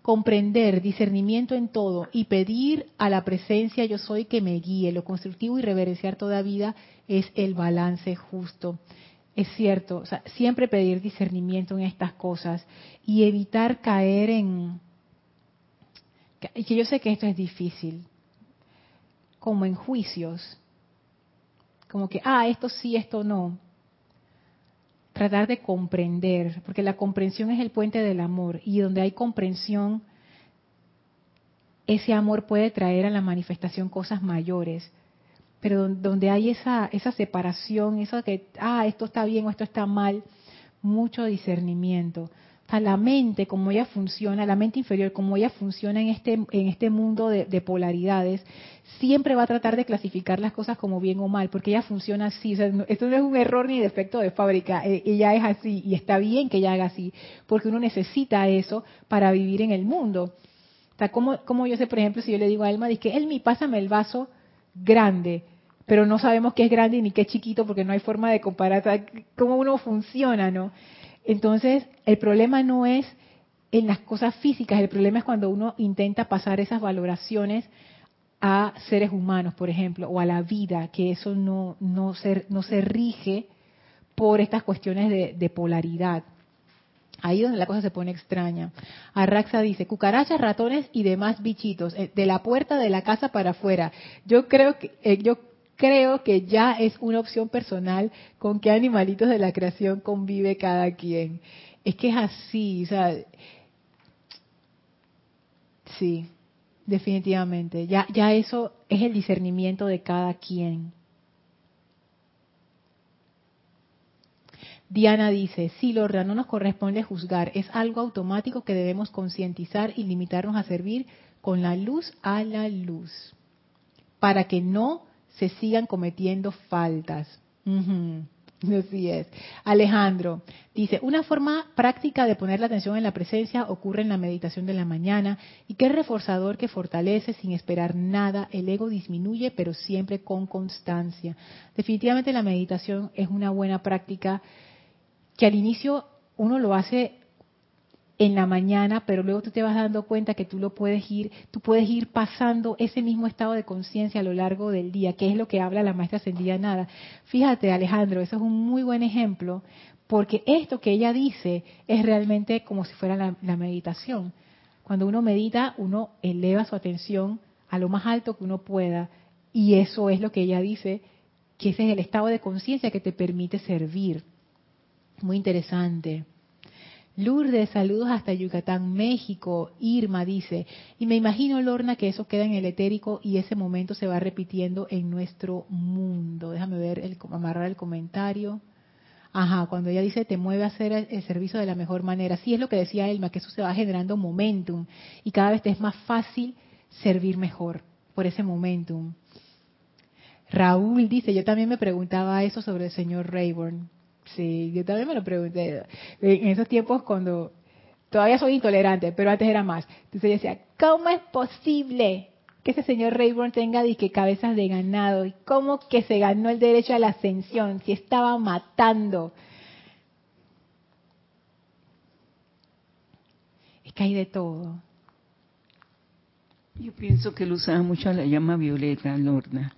[0.00, 4.90] comprender, discernimiento en todo y pedir a la presencia yo soy que me guíe.
[4.90, 6.74] Lo constructivo y reverenciar toda vida
[7.08, 8.78] es el balance justo.
[9.36, 10.02] Es cierto,
[10.34, 12.66] siempre pedir discernimiento en estas cosas
[13.04, 14.80] y evitar caer en...
[16.40, 18.02] que yo sé que esto es difícil,
[19.38, 20.59] como en juicios
[21.90, 23.58] como que, ah, esto sí, esto no.
[25.12, 30.02] Tratar de comprender, porque la comprensión es el puente del amor y donde hay comprensión,
[31.86, 34.90] ese amor puede traer a la manifestación cosas mayores.
[35.60, 39.84] Pero donde hay esa, esa separación, eso que, ah, esto está bien o esto está
[39.84, 40.22] mal,
[40.80, 42.30] mucho discernimiento
[42.78, 46.88] la mente, como ella funciona, la mente inferior, como ella funciona en este, en este
[46.88, 48.44] mundo de, polaridades,
[49.00, 52.26] siempre va a tratar de clasificar las cosas como bien o mal, porque ella funciona
[52.26, 52.52] así.
[52.52, 56.18] esto no es un error ni defecto de fábrica, e, ella es así y está
[56.18, 57.12] bien que ella haga así,
[57.48, 60.34] porque uno necesita eso para vivir en el mundo.
[61.08, 63.88] Como, yo sé, por ejemplo, si yo le digo a Elma, dice Elmi, pásame el
[63.88, 64.28] vaso
[64.74, 65.42] grande,
[65.86, 68.40] pero no sabemos qué es grande ni qué es chiquito porque no hay forma de
[68.40, 69.06] comparar
[69.36, 70.70] cómo uno funciona, ¿no?
[71.24, 73.06] Entonces, el problema no es
[73.72, 77.64] en las cosas físicas, el problema es cuando uno intenta pasar esas valoraciones
[78.40, 82.62] a seres humanos, por ejemplo, o a la vida, que eso no, no, se, no
[82.62, 83.46] se rige
[84.14, 86.24] por estas cuestiones de, polaridad.
[87.22, 88.70] Ahí donde la cosa se pone extraña.
[89.12, 93.50] Arraxa dice, cucarachas, ratones y demás bichitos, eh, de la puerta de la casa para
[93.50, 93.92] afuera.
[94.24, 95.38] Yo creo que, eh, yo
[95.80, 100.94] creo que ya es una opción personal con qué animalitos de la creación convive cada
[100.94, 101.40] quien.
[101.84, 103.16] Es que es así, o sea,
[105.98, 106.26] sí,
[106.84, 107.86] definitivamente.
[107.86, 110.92] Ya, ya eso es el discernimiento de cada quien.
[114.90, 120.02] Diana dice, sí, Lorra, no nos corresponde juzgar, es algo automático que debemos concientizar y
[120.02, 121.06] limitarnos a servir
[121.40, 123.34] con la luz a la luz,
[124.18, 125.06] para que no
[125.36, 127.40] se sigan cometiendo faltas.
[128.62, 129.26] Así es.
[129.64, 130.42] Alejandro
[130.74, 134.66] dice, una forma práctica de poner la atención en la presencia ocurre en la meditación
[134.66, 139.72] de la mañana y que reforzador que fortalece sin esperar nada, el ego disminuye pero
[139.72, 141.36] siempre con constancia.
[141.74, 144.42] Definitivamente la meditación es una buena práctica
[145.38, 146.04] que al inicio
[146.36, 147.19] uno lo hace
[148.20, 151.32] en la mañana, pero luego tú te vas dando cuenta que tú lo puedes ir,
[151.50, 155.30] tú puedes ir pasando ese mismo estado de conciencia a lo largo del día, que
[155.30, 156.86] es lo que habla la maestra ascendida nada.
[157.24, 159.62] Fíjate, Alejandro, eso es un muy buen ejemplo,
[160.06, 164.34] porque esto que ella dice es realmente como si fuera la, la meditación.
[164.82, 167.40] Cuando uno medita, uno eleva su atención
[167.70, 169.08] a lo más alto que uno pueda,
[169.50, 171.00] y eso es lo que ella dice,
[171.56, 174.24] que ese es el estado de conciencia que te permite servir.
[175.22, 176.26] Muy interesante.
[177.20, 179.72] Lourdes, saludos hasta Yucatán, México.
[179.78, 180.66] Irma dice,
[180.98, 184.18] y me imagino, Lorna, que eso queda en el etérico y ese momento se va
[184.18, 186.50] repitiendo en nuestro mundo.
[186.50, 188.60] Déjame ver, el, amarrar el comentario.
[189.32, 192.38] Ajá, cuando ella dice te mueve a hacer el servicio de la mejor manera.
[192.38, 194.86] Sí es lo que decía Elma, que eso se va generando momentum
[195.22, 196.56] y cada vez te es más fácil
[197.02, 197.82] servir mejor
[198.14, 199.12] por ese momentum.
[200.50, 203.88] Raúl dice, yo también me preguntaba eso sobre el señor Rayburn.
[204.36, 205.84] Sí, yo también me lo pregunté.
[206.20, 207.52] En esos tiempos cuando
[208.10, 209.86] todavía soy intolerante, pero antes era más.
[210.04, 212.28] Entonces yo decía, ¿cómo es posible
[212.62, 215.24] que ese señor Rayburn tenga que cabezas de ganado?
[215.24, 219.32] ¿Y cómo que se ganó el derecho a la ascensión si estaba matando?
[223.84, 224.80] Es que hay de todo.
[226.76, 229.74] Yo pienso que él usaba mucho la llama violeta, Lorna,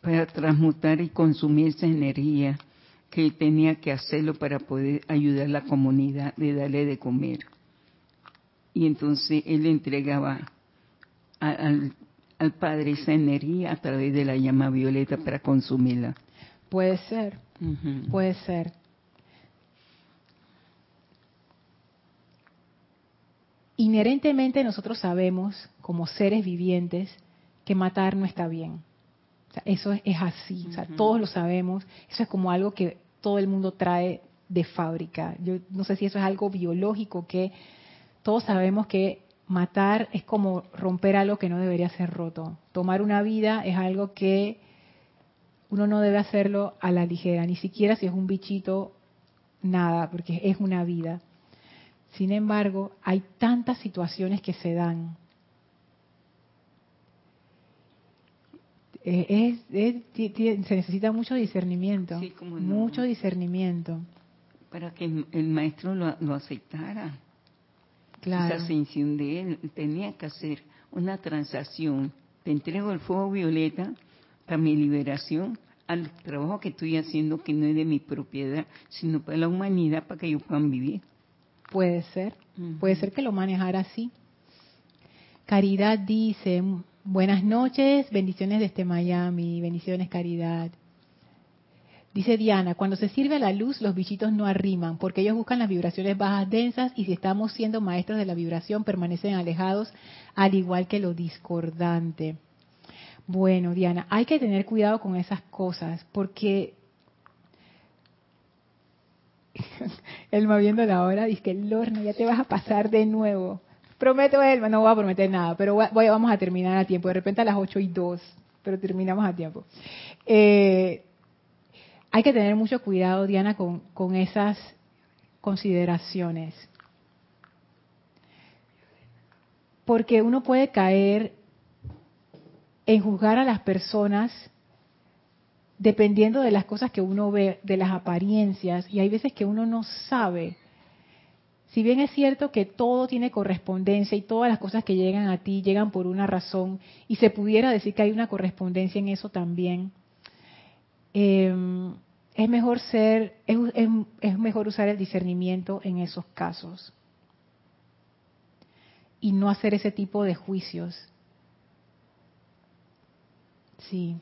[0.00, 2.58] para transmutar y consumir esa energía
[3.10, 7.40] que tenía que hacerlo para poder ayudar a la comunidad de darle de comer.
[8.74, 10.50] Y entonces él le entregaba
[11.40, 11.94] al,
[12.60, 16.14] Padre esa energía a través de la llama violeta para consumirla.
[16.68, 17.38] Puede ser,
[18.10, 18.72] puede ser.
[23.76, 27.10] Inherentemente nosotros sabemos, como seres vivientes,
[27.64, 28.82] que matar no está bien
[29.64, 31.84] eso es, así, o sea, todos lo sabemos.
[32.10, 35.36] Eso es como algo que todo el mundo trae de fábrica.
[35.42, 37.52] Yo no sé si eso es algo biológico que
[38.22, 42.58] todos sabemos que matar es como romper algo que no debería ser roto.
[42.72, 44.60] Tomar una vida es algo que
[45.70, 48.92] uno no debe hacerlo a la ligera, ni siquiera si es un bichito,
[49.62, 51.20] nada, porque es una vida.
[52.12, 55.16] Sin embargo, hay tantas situaciones que se dan
[59.08, 59.58] es,
[60.66, 64.00] se necesita mucho discernimiento, mucho discernimiento.
[64.70, 67.18] Para que el maestro lo, aceptara.
[68.20, 68.54] Claro.
[68.54, 72.12] Esa ascensión de él tenía que hacer una transacción.
[72.42, 73.92] Te entrego el fuego violeta
[74.44, 79.20] para mi liberación al trabajo que estoy haciendo que no es de mi propiedad, sino
[79.20, 81.00] para la humanidad, para que ellos puedan vivir.
[81.70, 82.34] Puede ser,
[82.78, 84.10] puede ser que lo manejara así.
[85.46, 86.62] Caridad dice,
[87.10, 90.70] Buenas noches, bendiciones desde Miami, bendiciones Caridad.
[92.12, 95.58] Dice Diana, cuando se sirve a la luz los bichitos no arriman porque ellos buscan
[95.58, 99.90] las vibraciones bajas densas y si estamos siendo maestros de la vibración permanecen alejados
[100.34, 102.36] al igual que lo discordante.
[103.26, 106.74] Bueno, Diana, hay que tener cuidado con esas cosas porque
[110.30, 113.62] él viendo la hora dice que Lorna ya te vas a pasar de nuevo.
[113.98, 117.08] Prometo, él, no voy a prometer nada, pero voy, vamos a terminar a tiempo.
[117.08, 118.20] De repente a las 8 y 2,
[118.62, 119.64] pero terminamos a tiempo.
[120.24, 121.04] Eh,
[122.10, 124.56] hay que tener mucho cuidado, Diana, con esas
[125.40, 126.54] consideraciones.
[129.84, 131.32] Porque uno puede caer
[132.86, 134.32] en juzgar a las personas
[135.78, 139.64] dependiendo de las cosas que uno ve, de las apariencias, y hay veces que uno
[139.64, 140.56] no sabe
[141.68, 145.38] Si bien es cierto que todo tiene correspondencia y todas las cosas que llegan a
[145.38, 149.28] ti llegan por una razón, y se pudiera decir que hay una correspondencia en eso
[149.28, 149.92] también,
[151.12, 151.94] em,
[152.34, 156.92] es mejor ser, es mejor usar el discernimiento en esos casos
[159.20, 160.96] y no hacer ese tipo de juicios.
[163.78, 164.16] Sí.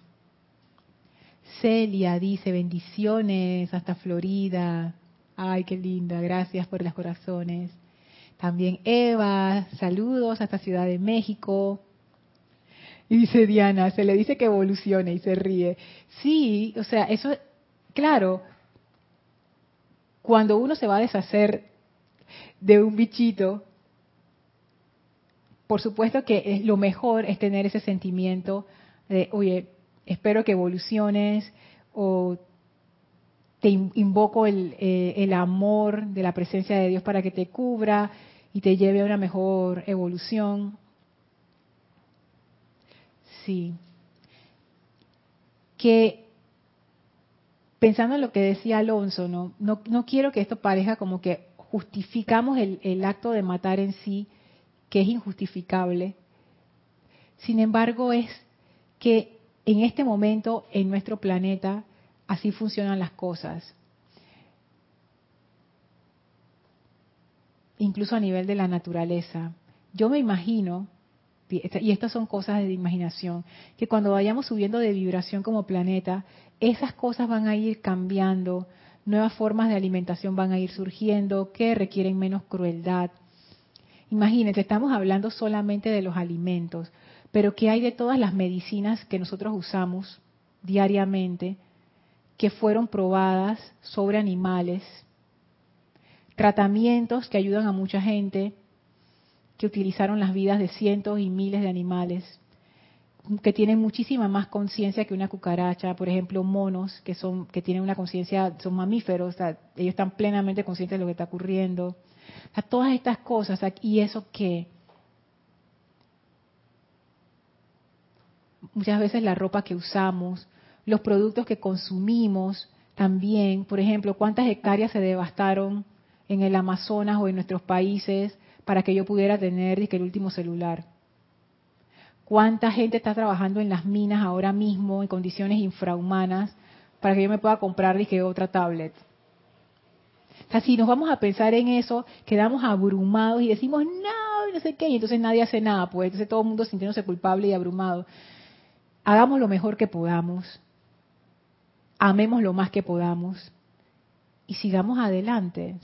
[1.61, 4.95] Celia dice bendiciones hasta Florida.
[5.37, 6.21] Ay, qué linda.
[6.21, 7.71] Gracias por los corazones.
[8.39, 11.81] También Eva, saludos hasta Ciudad de México.
[13.09, 15.77] Y dice Diana, se le dice que evolucione y se ríe.
[16.23, 17.37] Sí, o sea, eso,
[17.95, 18.43] claro,
[20.23, 21.65] cuando uno se va a deshacer
[22.61, 23.63] de un bichito,
[25.67, 28.67] por supuesto que lo mejor es tener ese sentimiento
[29.09, 29.67] de, oye,
[30.05, 31.53] espero que evoluciones
[31.95, 32.39] o
[33.67, 38.13] te invoco el, eh, el amor de la presencia de Dios para que te cubra
[38.53, 40.79] y te lleve a una mejor evolución.
[43.45, 43.75] Sí.
[45.77, 46.27] Que
[47.81, 51.49] pensando en lo que decía Alonso, no, no, no quiero que esto parezca como que
[51.57, 54.29] justificamos el, el acto de matar en sí,
[54.91, 56.15] que es injustificable.
[57.39, 58.31] Sin embargo, es
[59.01, 61.83] que en este momento en nuestro planeta
[62.27, 63.75] así funcionan las cosas.
[67.79, 69.53] Incluso a nivel de la naturaleza.
[69.93, 70.89] Yo me imagino,
[71.49, 73.45] y estas son cosas de imaginación,
[73.77, 76.25] que cuando vayamos subiendo de vibración como planeta,
[76.61, 78.67] esas cosas van a ir cambiando,
[79.05, 83.11] nuevas formas de alimentación van a ir surgiendo que requieren menos crueldad,
[84.11, 86.93] Imagínense, estamos hablando solamente de los alimentos,
[87.33, 90.21] pero ¿qué hay de todas las medicinas que nosotros usamos
[90.63, 91.57] diariamente
[92.37, 94.83] que fueron probadas sobre animales?
[96.35, 98.55] Tratamientos que ayudan a mucha gente,
[99.57, 102.41] que utilizaron las vidas de cientos y miles de animales,
[103.43, 107.83] que tienen muchísima más conciencia que una cucaracha, por ejemplo, monos que son que tienen
[107.83, 111.97] una conciencia, son mamíferos, ellos están plenamente conscientes de lo que está ocurriendo
[112.63, 114.67] todas estas cosas, ¿y eso qué?
[118.75, 120.47] Muchas veces la ropa que usamos,
[120.87, 125.85] los productos que consumimos también, por ejemplo, cuántas hectáreas se devastaron
[126.29, 130.85] en el Amazonas o en nuestros países para que yo pudiera tener el último celular.
[132.25, 136.57] ¿Cuánta gente está trabajando en las minas ahora mismo en condiciones infrahumanas
[137.01, 138.93] para que yo me pueda comprar dije, otra tablet?
[140.53, 144.75] O si nos vamos a pensar en eso, quedamos abrumados y decimos, no, no sé
[144.75, 148.07] qué, y entonces nadie hace nada, pues entonces todo el mundo sintiéndose culpable y abrumado.
[149.05, 150.61] Hagamos lo mejor que podamos,
[151.99, 153.53] amemos lo más que podamos
[154.47, 155.77] y sigamos adelante.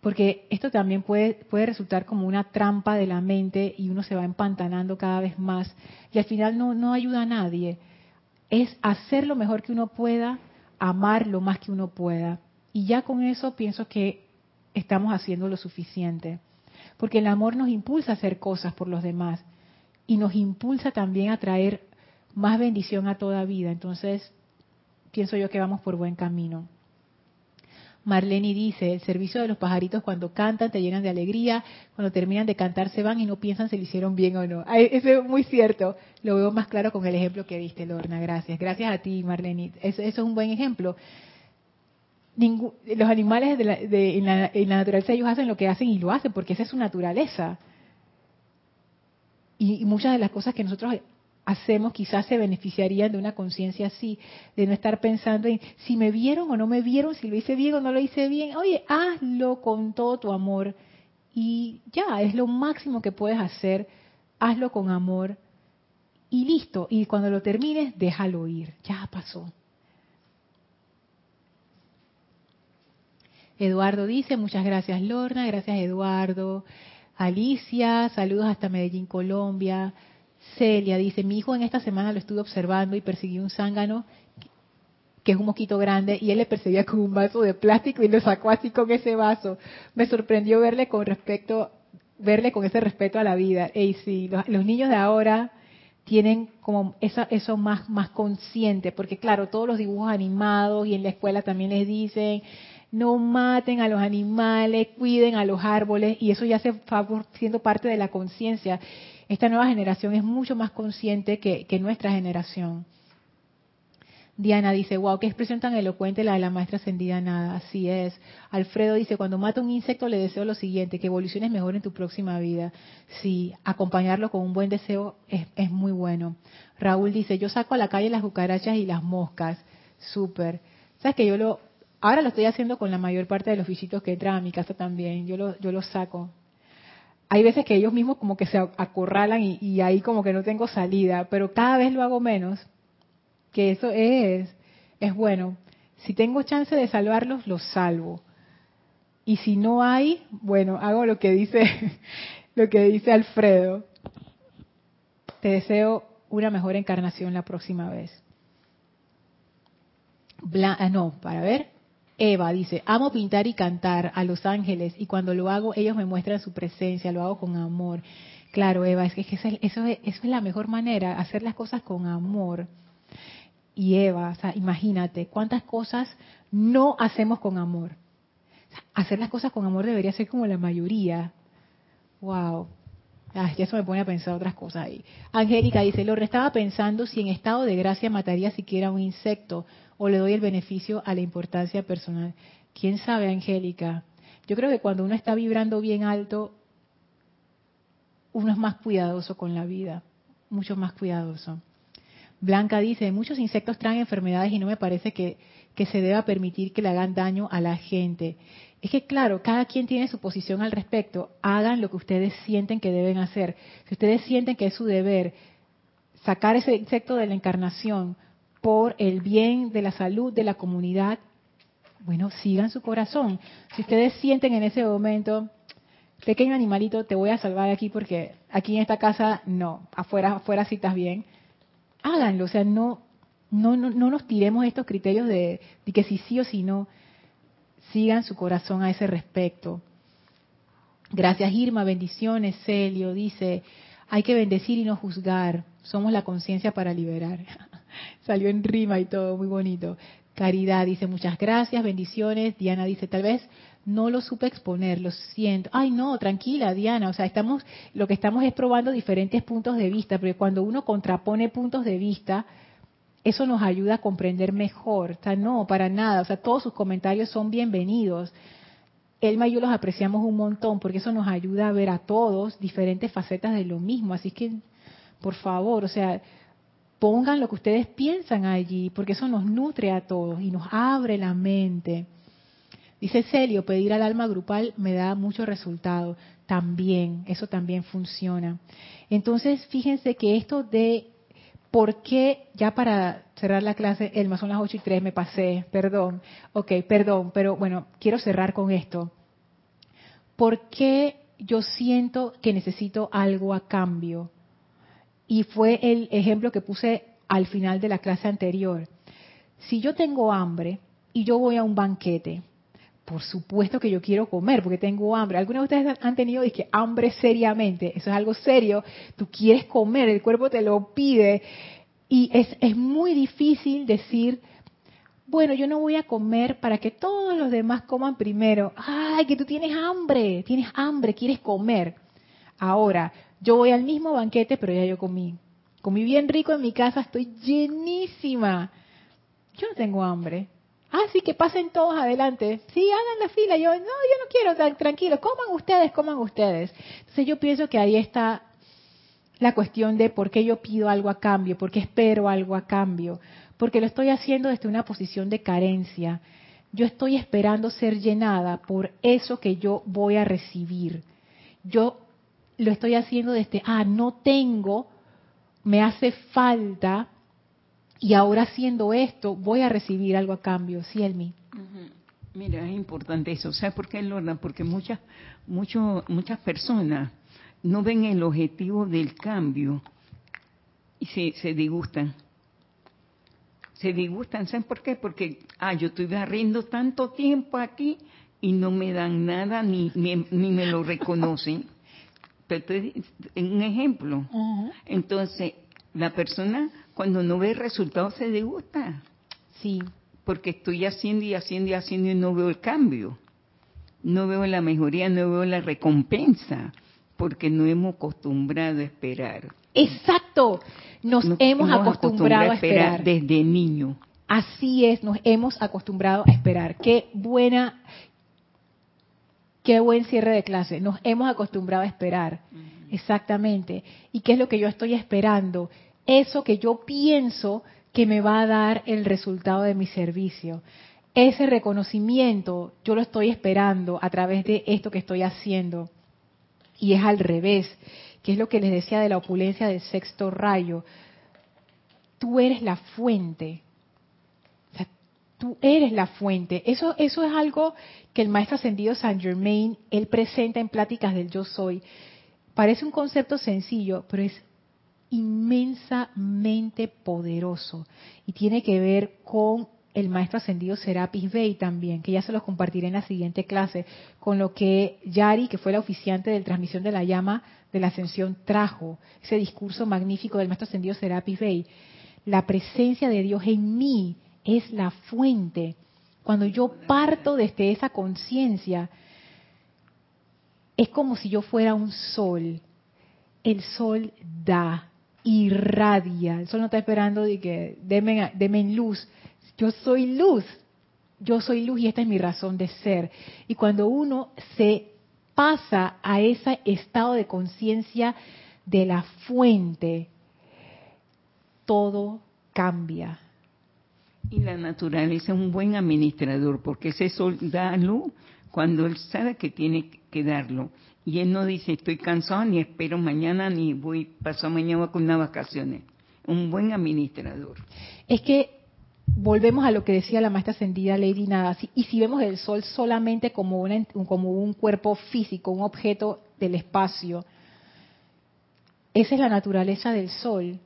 [0.00, 4.24] porque esto también puede, resultar como una trampa de la mente y uno se va
[4.24, 5.74] empantanando cada vez más
[6.12, 7.78] y al final no, no ayuda a nadie.
[8.50, 10.38] Es hacer lo mejor que uno pueda,
[10.78, 12.40] amar lo más que uno pueda
[12.72, 14.26] y ya con eso pienso que
[14.74, 16.38] estamos haciendo lo suficiente.
[16.96, 19.44] Porque el amor nos impulsa a hacer cosas por los demás
[20.06, 21.88] y nos impulsa también a traer
[22.34, 23.70] más bendición a toda vida.
[23.70, 24.32] Entonces,
[25.16, 26.68] pienso yo que vamos por buen camino.
[28.04, 31.64] Marlene dice, el servicio de los pajaritos cuando cantan te llenan de alegría,
[31.94, 34.62] cuando terminan de cantar se van y no piensan si lo hicieron bien o no.
[34.74, 38.58] eso es muy cierto, lo veo más claro con el ejemplo que diste, Lorna, gracias.
[38.58, 39.72] Gracias a ti, Marlene.
[39.80, 40.96] eso es un buen ejemplo
[42.36, 46.64] los animales en, la, naturaleza ellos hacen lo que hacen y lo hacen porque esa
[46.64, 47.58] es su naturaleza.
[49.56, 50.96] Y, muchas de las cosas que nosotros
[51.46, 54.18] hacemos quizás se beneficiarían de una conciencia así,
[54.56, 57.54] de no estar pensando en si me vieron o no me vieron, si lo hice
[57.54, 58.56] bien o no lo hice bien.
[58.56, 60.74] Oye, hazlo con todo tu amor
[61.32, 63.86] y ya, es lo máximo que puedes hacer,
[64.40, 65.38] hazlo con amor
[66.30, 66.88] y listo.
[66.90, 69.52] Y cuando lo termines, déjalo ir, ya pasó.
[73.58, 76.64] Eduardo dice, muchas gracias Lorna, gracias Eduardo.
[77.16, 79.94] Alicia, saludos hasta Medellín, Colombia.
[80.56, 84.04] Celia dice, mi hijo en esta semana lo estuve observando y persiguió un zángano
[85.26, 88.08] que es un mosquito grande y él le perseguía con un vaso de plástico y
[88.08, 89.58] lo sacó así con ese vaso.
[89.96, 91.72] Me sorprendió verle con respecto,
[92.18, 93.68] verle con ese respeto a la vida.
[93.74, 95.50] Y sí, los, niños de ahora
[96.04, 101.02] tienen como eso, eso más, más consciente, porque claro, todos los dibujos animados y en
[101.02, 102.42] la escuela también les dicen,
[102.92, 107.58] no maten a los animales, cuiden a los árboles, y eso ya se va siendo
[107.58, 108.78] parte de la conciencia.
[109.28, 112.84] Esta nueva generación es mucho más consciente que, nuestra generación.
[114.36, 117.56] Diana dice, wow, qué expresión tan elocuente la de la maestra ascendida nada.
[117.56, 118.14] Así es.
[118.50, 121.92] Alfredo dice, cuando mata un insecto le deseo lo siguiente, que evoluciones mejor en tu
[121.92, 122.72] próxima vida.
[123.22, 126.36] Sí, acompañarlo con un buen deseo es, muy bueno.
[126.78, 129.58] Raúl dice, yo saco a la calle las cucarachas y las moscas.
[129.98, 130.60] Súper.
[130.98, 131.58] ¿Sabes que yo lo,
[132.00, 134.52] ahora lo estoy haciendo con la mayor parte de los visitos que entran a mi
[134.52, 135.26] casa también.
[135.26, 136.30] Yo lo, yo lo saco.
[137.28, 140.68] Hay veces que ellos mismos como que se acorralan y, ahí como que no tengo
[140.68, 142.64] salida, pero cada vez lo hago menos
[143.52, 144.54] que eso es,
[145.00, 145.56] es bueno.
[145.98, 148.20] Si tengo chance de salvarlos, los salvo.
[149.24, 151.64] Y si no hay, bueno, hago lo que dice,
[152.54, 153.84] lo que dice Alfredo.
[155.40, 158.22] Te deseo una mejor encarnación la próxima vez.
[160.62, 161.75] Ah, no, para ver.
[162.18, 166.06] Eva dice, amo pintar y cantar a los ángeles y cuando lo hago ellos me
[166.06, 168.02] muestran su presencia, lo hago con amor.
[168.52, 172.66] Claro, Eva, es que eso eso es la mejor manera, hacer las cosas con amor
[173.76, 176.08] y Eva, o sea, imagínate cuántas cosas
[176.50, 177.92] no hacemos con amor.
[178.94, 181.32] hacer las cosas con amor debería ser como la mayoría.
[182.20, 182.68] Wow.
[183.56, 185.04] Ya eso me pone a pensar otras cosas ahí.
[185.32, 189.66] Angélica dice, lo estaba pensando si en estado de gracia mataría siquiera un insecto
[189.98, 192.34] o le doy el beneficio a la importancia personal.
[192.78, 194.04] ¿Quién sabe, Angélica?
[194.46, 196.54] Yo creo que cuando uno está vibrando bien alto,
[198.32, 200.02] uno es más cuidadoso con la vida,
[200.50, 201.58] mucho más cuidadoso.
[202.40, 205.38] Blanca dice, muchos insectos traen enfermedades y no me parece que,
[205.74, 208.36] se deba permitir que le hagan daño a la gente.
[208.86, 211.30] Es que claro, cada quien tiene su posición al respecto.
[211.42, 213.56] Hagan lo que ustedes sienten que deben hacer.
[213.88, 215.34] Si ustedes sienten que es su deber
[216.22, 218.16] sacar ese insecto de la encarnación
[218.60, 221.18] por el bien de la salud de la comunidad,
[222.04, 223.40] bueno, sigan su corazón.
[223.74, 225.48] Si ustedes sienten en ese momento,
[226.24, 230.64] pequeño animalito, te voy a salvar aquí porque aquí en esta casa no, afuera, afuera
[230.64, 231.24] sí estás bien
[232.06, 233.00] háganlo, o sea, no,
[233.50, 235.60] no, no, nos tiremos estos criterios de,
[235.92, 236.86] que si sí o si no,
[237.92, 239.80] sigan su corazón a ese respecto.
[241.10, 243.62] Gracias Irma, bendiciones, Celio, dice,
[244.08, 247.40] hay que bendecir y no juzgar, somos la conciencia para liberar.
[248.26, 249.96] Salió en rima y todo, muy bonito.
[250.34, 252.58] Caridad dice, muchas gracias, bendiciones.
[252.58, 253.42] Diana dice, tal vez
[253.86, 255.70] no lo supe exponer, lo siento.
[255.72, 257.64] Ay, no, tranquila, Diana, o sea, estamos
[257.94, 261.96] lo que estamos es probando diferentes puntos de vista, porque cuando uno contrapone puntos de
[261.96, 262.44] vista,
[263.26, 265.18] eso nos ayuda a comprender mejor.
[265.26, 268.32] O no, para nada, o sea, todos sus comentarios son bienvenidos.
[269.20, 272.56] Elma y yo los apreciamos un montón porque eso nos ayuda a ver a todos
[272.60, 274.52] diferentes facetas de lo mismo, así que
[275.20, 276.22] por favor, o sea,
[277.00, 281.18] pongan lo que ustedes piensan allí, porque eso nos nutre a todos y nos abre
[281.18, 282.06] la mente.
[283.00, 286.16] Dice Celio, pedir al alma grupal me da mucho resultado.
[286.46, 288.60] También, eso también funciona.
[289.10, 291.08] Entonces, fíjense que esto de
[291.76, 295.66] por qué, ya para cerrar la clase, Elma, son las 8 y 3, me pasé,
[295.70, 296.22] perdón.
[296.54, 299.10] Ok, perdón, pero bueno, quiero cerrar con esto.
[300.36, 304.30] ¿Por qué yo siento que necesito algo a cambio?
[305.26, 308.88] Y fue el ejemplo que puse al final de la clase anterior.
[309.68, 310.80] Si yo tengo hambre
[311.12, 312.40] y yo voy a un banquete,
[313.06, 315.38] por supuesto que yo quiero comer porque tengo hambre.
[315.38, 317.92] Algunos de ustedes han tenido que hambre seriamente.
[317.96, 318.82] Eso es algo serio.
[319.14, 321.40] Tú quieres comer, el cuerpo te lo pide.
[322.08, 324.40] Y es, es muy difícil decir,
[325.24, 328.72] bueno, yo no voy a comer para que todos los demás coman primero.
[328.74, 331.94] Ay, que tú tienes hambre, tienes hambre, quieres comer.
[332.58, 335.36] Ahora, yo voy al mismo banquete, pero ya yo comí.
[335.80, 338.72] Comí bien rico en mi casa, estoy llenísima.
[339.56, 340.48] Yo no tengo hambre.
[340.96, 342.62] Ah, sí, que pasen todos adelante.
[342.72, 343.58] Sí, hagan la fila.
[343.58, 346.72] Yo, no, yo no quiero, tranquilo, coman ustedes, coman ustedes.
[347.00, 348.44] Entonces yo pienso que ahí está
[349.38, 352.66] la cuestión de por qué yo pido algo a cambio, por qué espero algo a
[352.66, 353.20] cambio.
[353.58, 356.22] Porque lo estoy haciendo desde una posición de carencia.
[356.72, 361.02] Yo estoy esperando ser llenada por eso que yo voy a recibir.
[361.62, 361.98] Yo
[362.56, 364.86] lo estoy haciendo desde, ah, no tengo,
[365.62, 367.08] me hace falta,
[368.00, 371.32] y ahora haciendo esto voy a recibir algo a cambio, ¿sí, Elmi?
[372.34, 373.50] Mira, es importante eso.
[373.52, 374.34] ¿Sabes por qué, Lorna?
[374.36, 374.98] Porque muchas,
[375.46, 377.10] mucho, muchas personas
[377.62, 379.82] no ven el objetivo del cambio
[381.00, 382.14] y se, se disgustan.
[383.72, 384.96] Se disgustan, ¿saben por qué?
[384.96, 387.96] Porque, ah, yo estoy barriendo tanto tiempo aquí
[388.40, 390.16] y no me dan nada ni, ni,
[390.50, 391.64] me lo reconocen.
[392.46, 392.64] Pero
[393.34, 394.26] un ejemplo.
[394.84, 395.54] Entonces,
[395.94, 399.02] la persona cuando no ve resultados se disgusta.
[399.60, 399.82] Sí.
[400.24, 403.18] Porque estoy haciendo y haciendo y haciendo y no veo el cambio.
[404.02, 406.72] No veo la mejoría, no veo la recompensa.
[407.18, 409.54] Porque no hemos acostumbrado a esperar.
[409.74, 410.60] Exacto.
[411.02, 413.98] Nos hemos, acostumbrado, a esperar, desde niño.
[414.26, 416.76] así es, nos hemos acostumbrado a esperar.
[416.76, 417.82] Qué buena,
[419.62, 420.80] qué buen cierre de clase.
[420.80, 422.40] Nos hemos acostumbrado a esperar.
[422.90, 423.84] Exactamente.
[424.12, 425.68] ¿Y qué es lo que yo estoy esperando?
[426.06, 430.62] Eso que yo pienso que me va a dar el resultado de mi servicio.
[431.14, 435.88] Ese reconocimiento yo lo estoy esperando a través de esto que estoy haciendo.
[436.78, 437.74] Y es al revés,
[438.22, 440.84] que es lo que les decía de la opulencia del sexto rayo.
[442.18, 443.62] Tú eres la fuente.
[445.38, 446.62] tú eres la fuente.
[446.66, 447.74] Eso, eso es algo
[448.12, 451.82] que el maestro ascendido Saint Germain, él presenta en pláticas del yo soy.
[452.54, 454.42] Parece un concepto sencillo, pero es
[455.10, 457.86] inmensamente poderoso
[458.26, 462.42] y tiene que ver con el maestro ascendido Serapis Bey también, que ya se los
[462.42, 463.86] compartiré en la siguiente clase,
[464.20, 467.42] con lo que Yari, que fue la oficiante de transmisión de la llama
[467.72, 471.66] de la ascensión, trajo, ese discurso magnífico del maestro ascendido Serapis Bey.
[472.26, 475.76] La presencia de Dios en mí es la fuente.
[476.22, 478.90] Cuando yo parto desde esa conciencia,
[480.76, 482.60] es como si yo fuera un sol.
[483.42, 484.12] El sol
[484.44, 484.90] da,
[485.26, 486.40] irradia.
[486.40, 489.06] El sol no está esperando de que deme, en luz.
[489.58, 490.44] Yo soy luz.
[491.18, 493.10] Yo soy luz y esta es mi razón de ser.
[493.48, 494.86] Y cuando uno se
[495.34, 498.14] pasa a ese estado de conciencia
[498.64, 500.08] de la fuente,
[501.64, 502.20] todo
[502.52, 503.18] cambia.
[504.30, 508.12] Y la naturaleza es un buen administrador, porque ese sol da luz
[508.50, 510.70] cuando él sabe que tiene que darlo.
[511.06, 515.18] Y él no dice, estoy cansado, ni espero mañana, ni voy pasado mañana con unas
[515.18, 515.82] vacaciones.
[516.26, 517.58] Un buen administrador.
[518.08, 518.50] Es que
[519.06, 521.56] volvemos a lo que decía la maestra ascendida Lady Nada.
[521.76, 523.68] Y si vemos el Sol solamente como,
[524.08, 527.24] como un cuerpo físico, un objeto del espacio,
[528.92, 530.58] esa es la naturaleza del Sol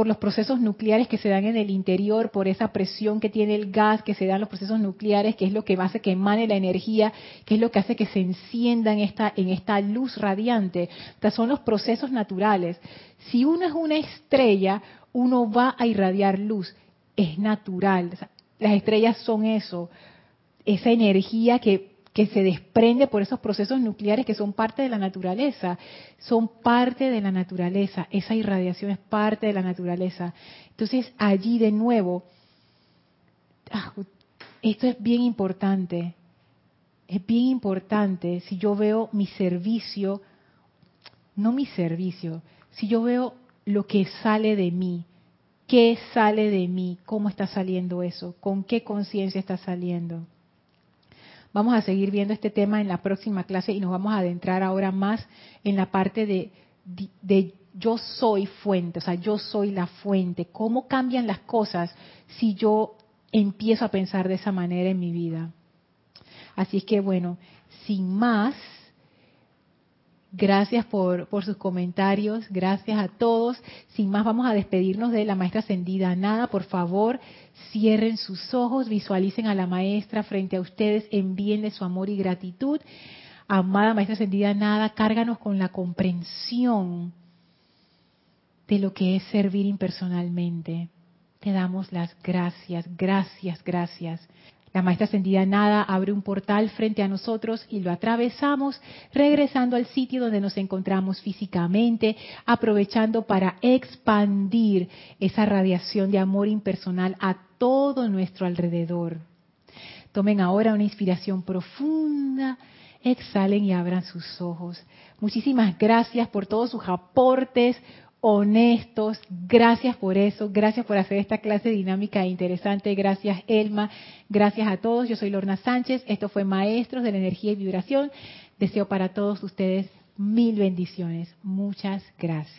[0.00, 3.54] por los procesos nucleares que se dan en el interior, por esa presión que tiene
[3.54, 6.48] el gas, que se dan los procesos nucleares, que es lo que hace que emane
[6.48, 7.12] la energía,
[7.44, 10.88] que es lo que hace que se encienda en esta, en esta luz radiante.
[11.22, 12.80] O son los procesos naturales.
[13.28, 14.82] Si uno es una estrella,
[15.12, 16.74] uno va a irradiar luz.
[17.14, 18.08] Es natural.
[18.58, 19.90] las estrellas son eso,
[20.64, 24.98] esa energía que que se desprende por esos procesos nucleares que son parte de la
[24.98, 25.78] naturaleza,
[26.18, 30.34] son parte de la naturaleza, esa irradiación es parte de la naturaleza.
[30.70, 32.24] Entonces allí de nuevo,
[33.70, 33.92] ah,
[34.62, 36.14] esto es bien importante,
[37.06, 40.20] es bien importante si yo veo mi servicio,
[41.36, 42.42] no mi servicio,
[42.72, 43.34] si yo veo
[43.64, 45.04] lo que sale de mí,
[45.68, 50.26] qué sale de mí, cómo está saliendo eso, con qué conciencia está saliendo.
[51.52, 54.62] Vamos a seguir viendo este tema en la próxima clase y nos vamos a adentrar
[54.62, 55.26] ahora más
[55.64, 56.52] en la parte de,
[56.84, 60.46] de, yo soy fuente, o sea, yo soy la fuente.
[60.46, 61.94] ¿Cómo cambian las cosas
[62.38, 62.96] si yo
[63.32, 65.50] empiezo a pensar de esa manera en mi vida?
[66.54, 67.36] Así es que bueno,
[67.86, 68.54] sin más,
[70.32, 73.60] Gracias por, sus comentarios, gracias a todos.
[73.94, 76.14] Sin más, vamos a despedirnos de la maestra ascendida.
[76.14, 77.18] Nada, por favor,
[77.72, 82.80] cierren sus ojos, visualicen a la maestra frente a ustedes, envíenle su amor y gratitud.
[83.48, 87.12] Amada maestra ascendida, nada, cárganos con la comprensión
[88.68, 90.90] de lo que es servir impersonalmente.
[91.40, 94.20] Te damos las gracias, gracias, gracias.
[94.72, 98.80] La maestra ascendida nada abre un portal frente a nosotros y lo atravesamos,
[99.12, 102.16] regresando al sitio donde nos encontramos físicamente,
[102.46, 109.18] aprovechando para expandir esa radiación de amor impersonal a todo nuestro alrededor.
[110.12, 112.56] Tomen ahora una inspiración profunda,
[113.02, 114.80] exhalen y abran sus ojos.
[115.18, 117.76] Muchísimas gracias por todos sus aportes
[118.20, 119.20] honestos.
[119.48, 122.94] Gracias por eso, gracias por hacer esta clase dinámica e interesante.
[122.94, 123.90] Gracias Elma,
[124.28, 125.08] gracias a todos.
[125.08, 128.10] Yo soy Lorna Sánchez, esto fue Maestros de la Energía y Vibración.
[128.58, 131.34] Deseo para todos ustedes mil bendiciones.
[131.42, 132.48] Muchas gracias.